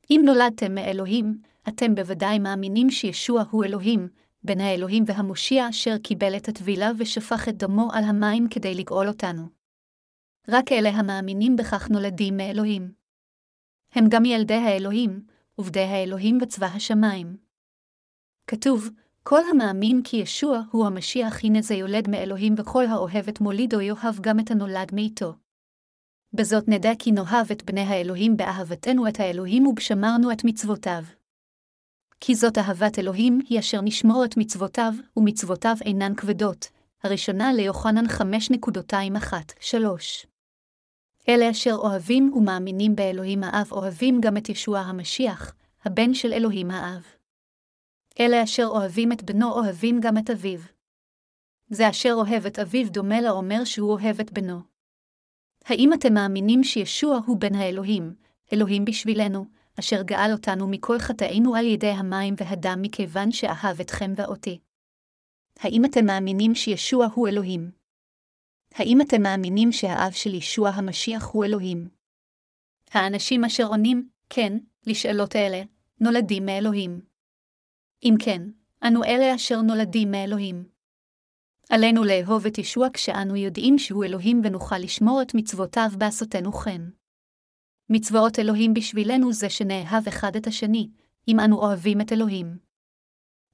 אם 0.10 0.22
נולדתם 0.25 0.75
מאלוהים, 0.75 1.41
אתם 1.68 1.96
בוודאי 1.96 2.39
מאמינים 2.39 2.89
שישוע 2.89 3.44
הוא 3.51 3.65
אלוהים, 3.65 4.08
בן 4.44 4.60
האלוהים 4.60 5.03
והמושיע 5.08 5.70
אשר 5.70 5.98
קיבל 5.98 6.38
את 6.38 6.48
הטבילה 6.48 6.91
ושפך 6.98 7.50
את 7.50 7.58
דמו 7.58 7.89
על 7.94 8.03
המים 8.03 8.48
כדי 8.50 8.75
לגאול 8.75 9.08
אותנו. 9.08 9.50
רק 10.48 10.72
אלה 10.72 10.89
המאמינים 10.89 11.56
בכך 11.56 11.89
נולדים 11.89 12.38
מאלוהים. 12.38 12.91
הם 13.91 14.06
גם 14.10 14.25
ילדי 14.25 14.53
האלוהים, 14.53 15.25
עובדי 15.56 15.84
האלוהים 15.84 16.38
בצבא 16.38 16.65
השמיים. 16.65 17.38
כתוב, 18.48 18.89
כל 19.24 19.42
המאמין 19.50 20.02
כי 20.04 20.18
ישוע 20.18 20.62
הוא 20.72 20.86
המשיח 20.86 21.44
הנה 21.44 21.62
זה 21.62 21.74
יולד 21.74 22.10
מאלוהים 22.10 22.56
וכל 22.58 22.86
האוהב 22.86 23.28
את 23.28 23.42
מולידו 23.42 23.82
יאהב 23.82 24.20
גם 24.22 24.40
את 24.40 24.52
הנולד 24.52 24.94
מאיתו. 24.94 25.34
בזאת 26.34 26.68
נדע 26.68 26.92
כי 27.00 27.12
נאהב 27.12 27.52
את 27.52 27.64
בני 27.64 27.82
האלוהים 27.82 28.38
באהבתנו 28.38 29.08
את 29.08 29.20
האלוהים 29.20 29.68
ובשמרנו 29.68 30.32
את 30.32 30.44
מצוותיו. 30.44 31.04
כי 32.20 32.36
זאת 32.36 32.58
אהבת 32.58 33.00
אלוהים 33.00 33.40
היא 33.50 33.60
אשר 33.60 33.82
נשמור 33.82 34.26
את 34.26 34.38
מצוותיו, 34.38 34.94
ומצוותיו 35.18 35.76
אינן 35.86 36.16
כבדות. 36.16 36.70
הראשונה 37.04 37.54
ליוחנן 37.54 38.06
5.21-3 38.06 39.74
אלה 41.30 41.52
אשר 41.52 41.76
אוהבים 41.76 42.34
ומאמינים 42.36 42.96
באלוהים 42.96 43.44
האב 43.44 43.72
אוהבים 43.72 44.22
גם 44.22 44.38
את 44.38 44.50
ישוע 44.50 44.80
המשיח, 44.80 45.54
הבן 45.86 46.14
של 46.14 46.34
אלוהים 46.34 46.72
האב. 46.72 47.19
אלה 48.20 48.44
אשר 48.44 48.66
אוהבים 48.66 49.12
את 49.12 49.24
בנו 49.24 49.52
אוהבים 49.52 50.00
גם 50.02 50.18
את 50.18 50.30
אביו. 50.30 50.60
זה 51.70 51.90
אשר 51.90 52.14
אוהב 52.14 52.46
את 52.46 52.60
אביו 52.60 52.92
דומה 52.92 53.22
לאומר 53.22 53.64
שהוא 53.64 53.92
אוהב 53.92 54.20
את 54.20 54.32
בנו. 54.32 54.60
האם 55.66 55.94
אתם 55.94 56.14
מאמינים 56.14 56.64
שישוע 56.64 57.20
הוא 57.26 57.38
בן 57.40 57.56
האלוהים, 57.56 58.16
אלוהים 58.54 58.86
בשבילנו, 58.86 59.46
אשר 59.80 60.02
גאל 60.02 60.32
אותנו 60.32 60.68
מכל 60.68 61.00
חטאינו 61.00 61.56
על 61.56 61.66
ידי 61.66 61.90
המים 61.90 62.36
והדם 62.38 62.82
מכיוון 62.82 63.32
שאהב 63.32 63.80
אתכם 63.80 64.14
ואותי? 64.16 64.60
האם 65.60 65.86
אתם 65.86 66.06
מאמינים 66.06 66.56
שישוע 66.56 67.08
הוא 67.14 67.28
אלוהים? 67.28 67.72
האם 68.74 69.02
אתם 69.02 69.22
מאמינים 69.22 69.72
שהאב 69.72 70.12
של 70.12 70.34
ישוע 70.34 70.70
המשיח 70.70 71.28
הוא 71.28 71.46
אלוהים? 71.46 71.90
האנשים 72.92 73.46
אשר 73.46 73.68
עונים, 73.68 74.10
כן, 74.30 74.58
לשאלות 74.88 75.36
אלה, 75.36 75.62
נולדים 76.00 76.46
מאלוהים. 76.46 77.09
אם 78.03 78.15
כן, 78.20 78.41
אנו 78.84 79.03
אלה 79.03 79.36
אשר 79.36 79.62
נולדים 79.62 80.12
מאלוהים. 80.12 80.70
עלינו 81.70 82.03
לאהוב 82.03 82.46
את 82.46 82.58
ישוע 82.58 82.88
כשאנו 82.94 83.36
יודעים 83.36 83.77
שהוא 83.77 84.06
אלוהים 84.06 84.41
ונוכל 84.44 84.77
לשמור 84.77 85.22
את 85.22 85.36
מצוותיו 85.36 85.89
בעשותנו 85.98 86.51
כן. 86.53 86.82
מצוות 87.89 88.39
אלוהים 88.39 88.74
בשבילנו 88.74 89.34
זה 89.34 89.50
שנאהב 89.50 90.08
אחד 90.08 90.36
את 90.36 90.48
השני, 90.48 90.89
אם 91.27 91.39
אנו 91.39 91.58
אוהבים 91.58 92.01
את 92.01 92.12
אלוהים. 92.12 92.58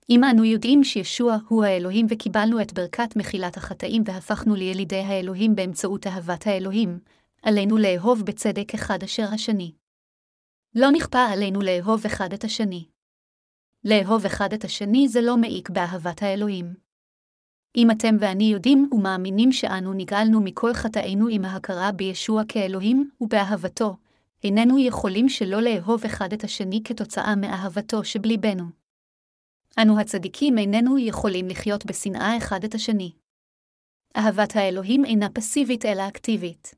אם 0.09 0.23
אנו 0.23 0.45
יודעים 0.45 0.83
שישוע 0.83 1.37
הוא 1.47 1.63
האלוהים 1.65 2.05
וקיבלנו 2.09 2.61
את 2.61 2.73
ברכת 2.73 3.15
מחילת 3.15 3.57
החטאים 3.57 4.03
והפכנו 4.05 4.55
לילידי 4.55 4.99
האלוהים 4.99 5.55
באמצעות 5.55 6.07
אהבת 6.07 6.47
האלוהים, 6.47 6.99
עלינו 7.41 7.77
לאהוב 7.77 8.23
בצדק 8.25 8.73
אחד 8.73 9.03
אשר 9.03 9.25
השני. 9.33 9.71
לא 10.75 10.91
נכפה 10.91 11.25
עלינו 11.25 11.61
לאהוב 11.61 12.05
אחד 12.05 12.33
את 12.33 12.43
השני. 12.43 12.94
לאהוב 13.85 14.25
אחד 14.25 14.53
את 14.53 14.63
השני 14.63 15.07
זה 15.07 15.21
לא 15.21 15.37
מעיק 15.37 15.69
באהבת 15.69 16.23
האלוהים. 16.23 16.73
אם 17.77 17.91
אתם 17.91 18.15
ואני 18.19 18.43
יודעים 18.43 18.89
ומאמינים 18.91 19.51
שאנו 19.51 19.93
נגאלנו 19.93 20.41
מכל 20.41 20.73
חטאינו 20.73 21.27
עם 21.27 21.45
ההכרה 21.45 21.91
בישוע 21.91 22.41
כאלוהים 22.47 23.09
ובאהבתו, 23.21 23.97
איננו 24.43 24.79
יכולים 24.79 25.29
שלא 25.29 25.61
לאהוב 25.61 26.05
אחד 26.05 26.33
את 26.33 26.43
השני 26.43 26.81
כתוצאה 26.83 27.35
מאהבתו 27.35 28.03
שבליבנו. 28.03 28.63
אנו 29.81 29.99
הצדיקים 29.99 30.57
איננו 30.57 30.97
יכולים 30.97 31.47
לחיות 31.47 31.85
בשנאה 31.85 32.37
אחד 32.37 32.63
את 32.63 32.73
השני. 32.73 33.11
אהבת 34.17 34.55
האלוהים 34.55 35.05
אינה 35.05 35.29
פסיבית 35.29 35.85
אלא 35.85 36.07
אקטיבית. 36.07 36.75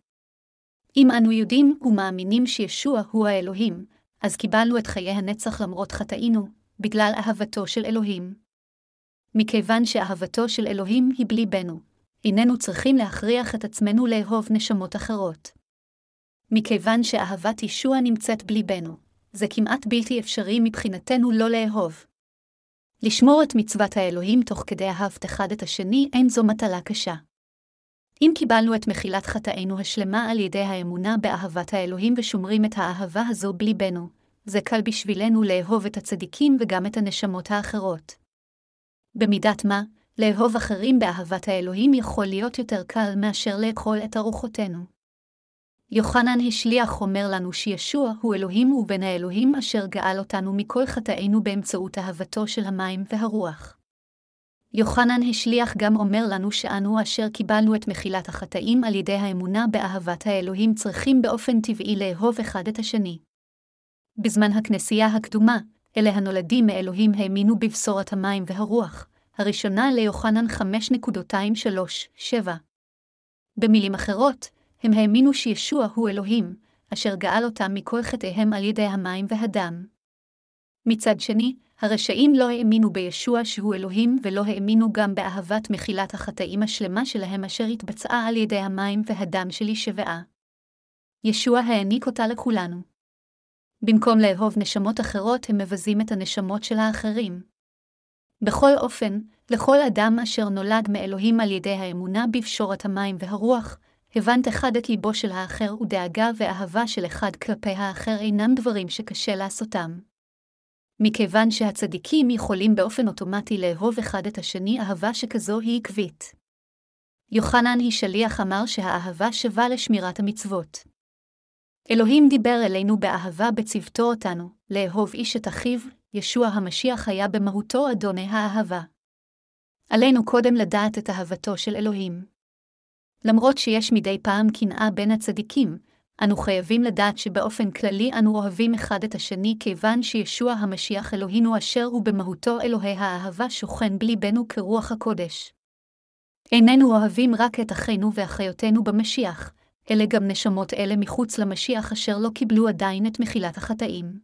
אם 0.98 1.12
אנו 1.12 1.32
יודעים 1.32 1.80
ומאמינים 1.82 2.48
שישוע 2.48 3.02
הוא 3.12 3.28
האלוהים, 3.28 3.86
אז 4.22 4.36
קיבלנו 4.36 4.78
את 4.78 4.88
חיי 4.88 5.12
הנצח 5.12 5.62
למרות 5.62 5.92
חטאינו, 5.92 6.57
בגלל 6.80 7.12
אהבתו 7.16 7.68
של 7.68 7.86
אלוהים. 7.86 8.36
מכיוון 9.36 9.86
שאהבתו 9.86 10.50
של 10.50 10.68
אלוהים 10.68 11.10
היא 11.18 11.26
בליבנו, 11.30 11.80
איננו 12.26 12.58
צריכים 12.58 12.96
להכריח 12.96 13.56
את 13.56 13.66
עצמנו 13.66 14.08
לאהוב 14.08 14.48
נשמות 14.52 14.96
אחרות. 14.96 15.52
מכיוון 16.52 17.04
שאהבת 17.04 17.64
ישוע 17.64 18.02
נמצאת 18.02 18.44
בליבנו, 18.44 18.98
זה 19.34 19.46
כמעט 19.50 19.88
בלתי 19.88 20.20
אפשרי 20.20 20.60
מבחינתנו 20.64 21.32
לא 21.32 21.50
לאהוב. 21.50 22.06
לשמור 23.04 23.44
את 23.44 23.56
מצוות 23.56 23.98
האלוהים 23.98 24.42
תוך 24.42 24.64
כדי 24.68 24.90
אהבת 24.90 25.26
אחד 25.26 25.52
את 25.52 25.64
השני 25.64 26.10
אין 26.14 26.30
זו 26.30 26.44
מטלה 26.44 26.82
קשה. 26.82 27.16
אם 28.22 28.32
קיבלנו 28.36 28.76
את 28.76 28.88
מחילת 28.88 29.26
חטאינו 29.26 29.80
השלמה 29.80 30.32
על 30.32 30.40
ידי 30.40 30.62
האמונה 30.62 31.16
באהבת 31.22 31.74
האלוהים 31.74 32.14
ושומרים 32.18 32.66
את 32.66 32.74
האהבה 32.78 33.24
הזו 33.30 33.54
בליבנו, 33.54 34.10
זה 34.50 34.62
קל 34.62 34.82
בשבילנו 34.82 35.44
לאהוב 35.44 35.86
את 35.86 35.98
הצדיקים 35.98 36.58
וגם 36.60 36.86
את 36.86 36.98
הנשמות 36.98 37.52
האחרות. 37.52 38.16
במידת 39.16 39.66
מה, 39.66 39.84
לאהוב 40.18 40.56
אחרים 40.56 41.00
באהבת 41.00 41.48
האלוהים 41.48 41.94
יכול 41.94 42.26
להיות 42.26 42.60
יותר 42.60 42.84
קל 42.88 43.14
מאשר 43.18 43.58
לאכול 43.58 43.98
את 44.06 44.18
ארוחותינו. 44.18 44.80
יוחנן 45.92 46.38
השליח 46.48 47.02
אומר 47.02 47.28
לנו 47.32 47.54
שישוע 47.54 48.14
הוא 48.22 48.36
אלוהים 48.36 48.74
ובן 48.74 49.04
האלוהים 49.04 49.56
אשר 49.56 49.86
גאל 49.86 50.20
אותנו 50.20 50.54
מכל 50.54 50.86
חטאינו 50.86 51.44
באמצעות 51.44 51.98
אהבתו 51.98 52.48
של 52.48 52.66
המים 52.66 53.04
והרוח. 53.12 53.78
יוחנן 54.74 55.20
השליח 55.30 55.74
גם 55.78 55.96
אומר 55.96 56.24
לנו 56.30 56.52
שאנו 56.52 57.02
אשר 57.02 57.30
קיבלנו 57.30 57.76
את 57.76 57.88
מחילת 57.88 58.30
החטאים 58.30 58.84
על 58.84 58.96
ידי 58.96 59.16
האמונה 59.16 59.66
באהבת 59.72 60.28
האלוהים 60.28 60.76
צריכים 60.76 61.22
באופן 61.22 61.62
טבעי 61.62 61.96
לאהוב 61.96 62.40
אחד 62.40 62.68
את 62.68 62.80
השני. 62.80 63.27
בזמן 64.20 64.52
הכנסייה 64.52 65.08
הקדומה, 65.08 65.58
אלה 65.98 66.10
הנולדים 66.10 66.66
מאלוהים 66.66 67.12
האמינו 67.18 67.60
בבשורת 67.60 68.14
המים 68.14 68.44
והרוח, 68.48 69.08
הראשונה 69.38 69.92
ליוחנן 69.92 70.46
5.237. 70.46 72.36
במילים 73.58 73.94
אחרות, 73.94 74.50
הם 74.84 74.94
האמינו 74.94 75.34
שישוע 75.34 75.88
הוא 75.96 76.10
אלוהים, 76.10 76.56
אשר 76.94 77.16
גאל 77.16 77.44
אותם 77.46 77.74
מכל 77.74 78.04
חטאיהם 78.04 78.54
על 78.54 78.64
ידי 78.64 78.86
המים 78.86 79.26
והדם. 79.30 79.86
מצד 80.86 81.20
שני, 81.20 81.56
הרשעים 81.80 82.34
לא 82.36 82.50
האמינו 82.50 82.90
בישוע 82.90 83.46
שהוא 83.46 83.76
אלוהים 83.76 84.20
ולא 84.24 84.44
האמינו 84.46 84.94
גם 84.94 85.16
באהבת 85.16 85.70
מחילת 85.70 86.14
החטאים 86.14 86.64
השלמה 86.64 87.06
שלהם 87.06 87.44
אשר 87.44 87.64
התבצעה 87.64 88.28
על 88.28 88.38
ידי 88.38 88.60
המים 88.60 89.02
והדם 89.06 89.52
של 89.52 89.70
ישבעה. 89.70 90.22
ישוע 91.24 91.60
העניק 91.60 92.08
אותה 92.08 92.28
לכולנו. 92.28 92.97
במקום 93.82 94.20
לאהוב 94.20 94.54
נשמות 94.58 95.00
אחרות, 95.00 95.50
הם 95.50 95.58
מבזים 95.58 96.02
את 96.02 96.12
הנשמות 96.12 96.64
של 96.64 96.78
האחרים. 96.78 97.42
בכל 98.42 98.72
אופן, 98.78 99.20
לכל 99.52 99.78
אדם 99.88 100.20
אשר 100.24 100.50
נולד 100.50 100.90
מאלוהים 100.90 101.40
על 101.40 101.52
ידי 101.52 101.74
האמונה 101.74 102.26
בפשורת 102.32 102.86
המים 102.86 103.16
והרוח, 103.20 103.78
הבנת 104.16 104.48
אחד 104.48 104.78
את 104.78 104.90
ליבו 104.90 105.14
של 105.14 105.32
האחר 105.32 105.82
ודאגה 105.82 106.30
ואהבה 106.38 106.88
של 106.88 107.06
אחד 107.06 107.36
כלפי 107.36 107.70
האחר 107.70 108.18
אינם 108.20 108.56
דברים 108.56 108.90
שקשה 108.90 109.36
לעשותם. 109.36 110.00
מכיוון 111.00 111.52
שהצדיקים 111.52 112.30
יכולים 112.30 112.76
באופן 112.76 113.08
אוטומטי 113.08 113.58
לאהוב 113.58 114.00
אחד 114.00 114.28
את 114.28 114.38
השני, 114.38 114.80
אהבה 114.80 115.14
שכזו 115.14 115.60
היא 115.60 115.80
עקבית. 115.80 116.34
יוחנן 117.32 117.78
היא 117.80 117.92
שליח 117.92 118.40
אמר 118.40 118.66
שהאהבה 118.66 119.34
שווה 119.34 119.70
לשמירת 119.70 120.20
המצוות. 120.20 120.97
אלוהים 121.92 122.30
דיבר 122.30 122.62
אלינו 122.66 122.98
באהבה 122.98 123.52
בצוותו 123.52 124.04
אותנו, 124.04 124.50
לאהוב 124.70 125.14
איש 125.14 125.36
את 125.36 125.48
אחיו, 125.48 125.80
ישוע 126.14 126.48
המשיח 126.48 127.08
היה 127.08 127.28
במהותו 127.28 127.92
אדוני 127.92 128.28
האהבה. 128.30 128.82
עלינו 129.90 130.26
קודם 130.26 130.56
לדעת 130.56 130.98
את 130.98 131.10
אהבתו 131.10 131.58
של 131.58 131.76
אלוהים. 131.76 132.26
למרות 133.26 133.58
שיש 133.58 133.92
מדי 133.92 134.18
פעם 134.22 134.48
קנאה 134.50 134.90
בין 134.94 135.12
הצדיקים, 135.12 135.78
אנו 136.24 136.38
חייבים 136.38 136.84
לדעת 136.84 137.18
שבאופן 137.18 137.72
כללי 137.72 138.12
אנו 138.20 138.36
אוהבים 138.36 138.74
אחד 138.74 139.04
את 139.04 139.16
השני 139.16 139.56
כיוון 139.60 140.04
שישוע 140.04 140.52
המשיח 140.52 141.14
אלוהינו 141.14 141.58
אשר 141.58 141.84
הוא 141.84 142.06
במהותו 142.06 142.62
אלוהי 142.62 142.94
האהבה 142.94 143.50
שוכן 143.50 144.00
בליבנו 144.00 144.48
כרוח 144.48 144.92
הקודש. 144.92 145.54
איננו 146.52 146.96
אוהבים 146.96 147.36
רק 147.36 147.60
את 147.60 147.72
אחינו 147.72 148.14
ואחיותינו 148.14 148.84
במשיח, 148.84 149.54
אלא 149.92 150.06
גם 150.10 150.28
נשמות 150.28 150.74
אלה 150.74 150.96
מחוץ 150.96 151.38
למשיח 151.38 151.92
אשר 151.92 152.18
לא 152.18 152.30
קיבלו 152.36 152.68
עדיין 152.68 153.08
את 153.08 153.20
מחילת 153.20 153.58
החטאים. 153.58 154.20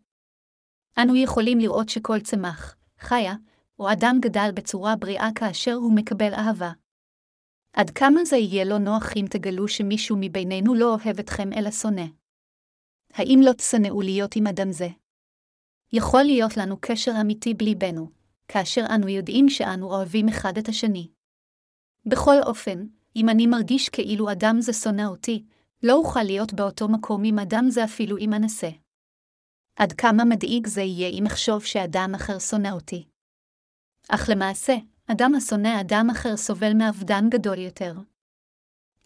אנו 1.01 1.15
יכולים 1.15 1.59
לראות 1.59 1.89
שכל 1.89 2.19
צמח, 2.19 2.75
חיה, 2.99 3.33
או 3.79 3.91
אדם 3.91 4.17
גדל 4.21 4.49
בצורה 4.53 4.95
בריאה 4.95 5.29
כאשר 5.35 5.73
הוא 5.73 5.95
מקבל 5.95 6.33
אהבה. 6.33 6.71
עד 7.73 7.89
כמה 7.89 8.25
זה 8.25 8.37
יהיה 8.37 8.65
לא 8.65 8.77
נוח 8.77 9.09
אם 9.15 9.25
תגלו 9.29 9.67
שמישהו 9.67 10.17
מבינינו 10.19 10.75
לא 10.75 10.95
אוהב 10.95 11.19
אתכם 11.19 11.53
אלא 11.53 11.71
שונא? 11.71 12.05
האם 13.13 13.39
לא 13.43 13.53
תשנאו 13.53 14.01
להיות 14.01 14.35
עם 14.35 14.47
אדם 14.47 14.71
זה? 14.71 14.87
יכול 15.93 16.23
להיות 16.23 16.57
לנו 16.57 16.77
קשר 16.81 17.11
אמיתי 17.21 17.53
בליבנו, 17.53 18.09
כאשר 18.47 18.85
אנו 18.95 19.09
יודעים 19.09 19.49
שאנו 19.49 19.87
אוהבים 19.87 20.27
אחד 20.27 20.57
את 20.57 20.67
השני. 20.67 21.07
בכל 22.05 22.35
אופן, 22.45 22.85
אם 23.15 23.29
אני 23.29 23.47
מרגיש 23.47 23.89
כאילו 23.89 24.31
אדם 24.31 24.55
זה 24.59 24.73
שונא 24.73 25.05
אותי, 25.05 25.43
לא 25.83 25.93
אוכל 25.93 26.23
להיות 26.23 26.53
באותו 26.53 26.87
מקום 26.87 27.21
עם 27.25 27.39
אדם 27.39 27.65
זה 27.69 27.83
אפילו 27.83 28.17
אם 28.17 28.33
אנסה. 28.33 28.69
עד 29.75 29.93
כמה 29.93 30.25
מדאיג 30.25 30.67
זה 30.67 30.81
יהיה 30.81 31.09
אם 31.09 31.25
אחשוב 31.25 31.63
שאדם 31.63 32.11
אחר 32.15 32.39
שונא 32.39 32.67
אותי. 32.67 33.05
אך 34.09 34.29
למעשה, 34.31 34.73
אדם 35.07 35.35
השונא 35.35 35.81
אדם 35.81 36.07
אחר 36.11 36.37
סובל 36.37 36.73
מאבדן 36.73 37.29
גדול 37.29 37.57
יותר. 37.57 37.93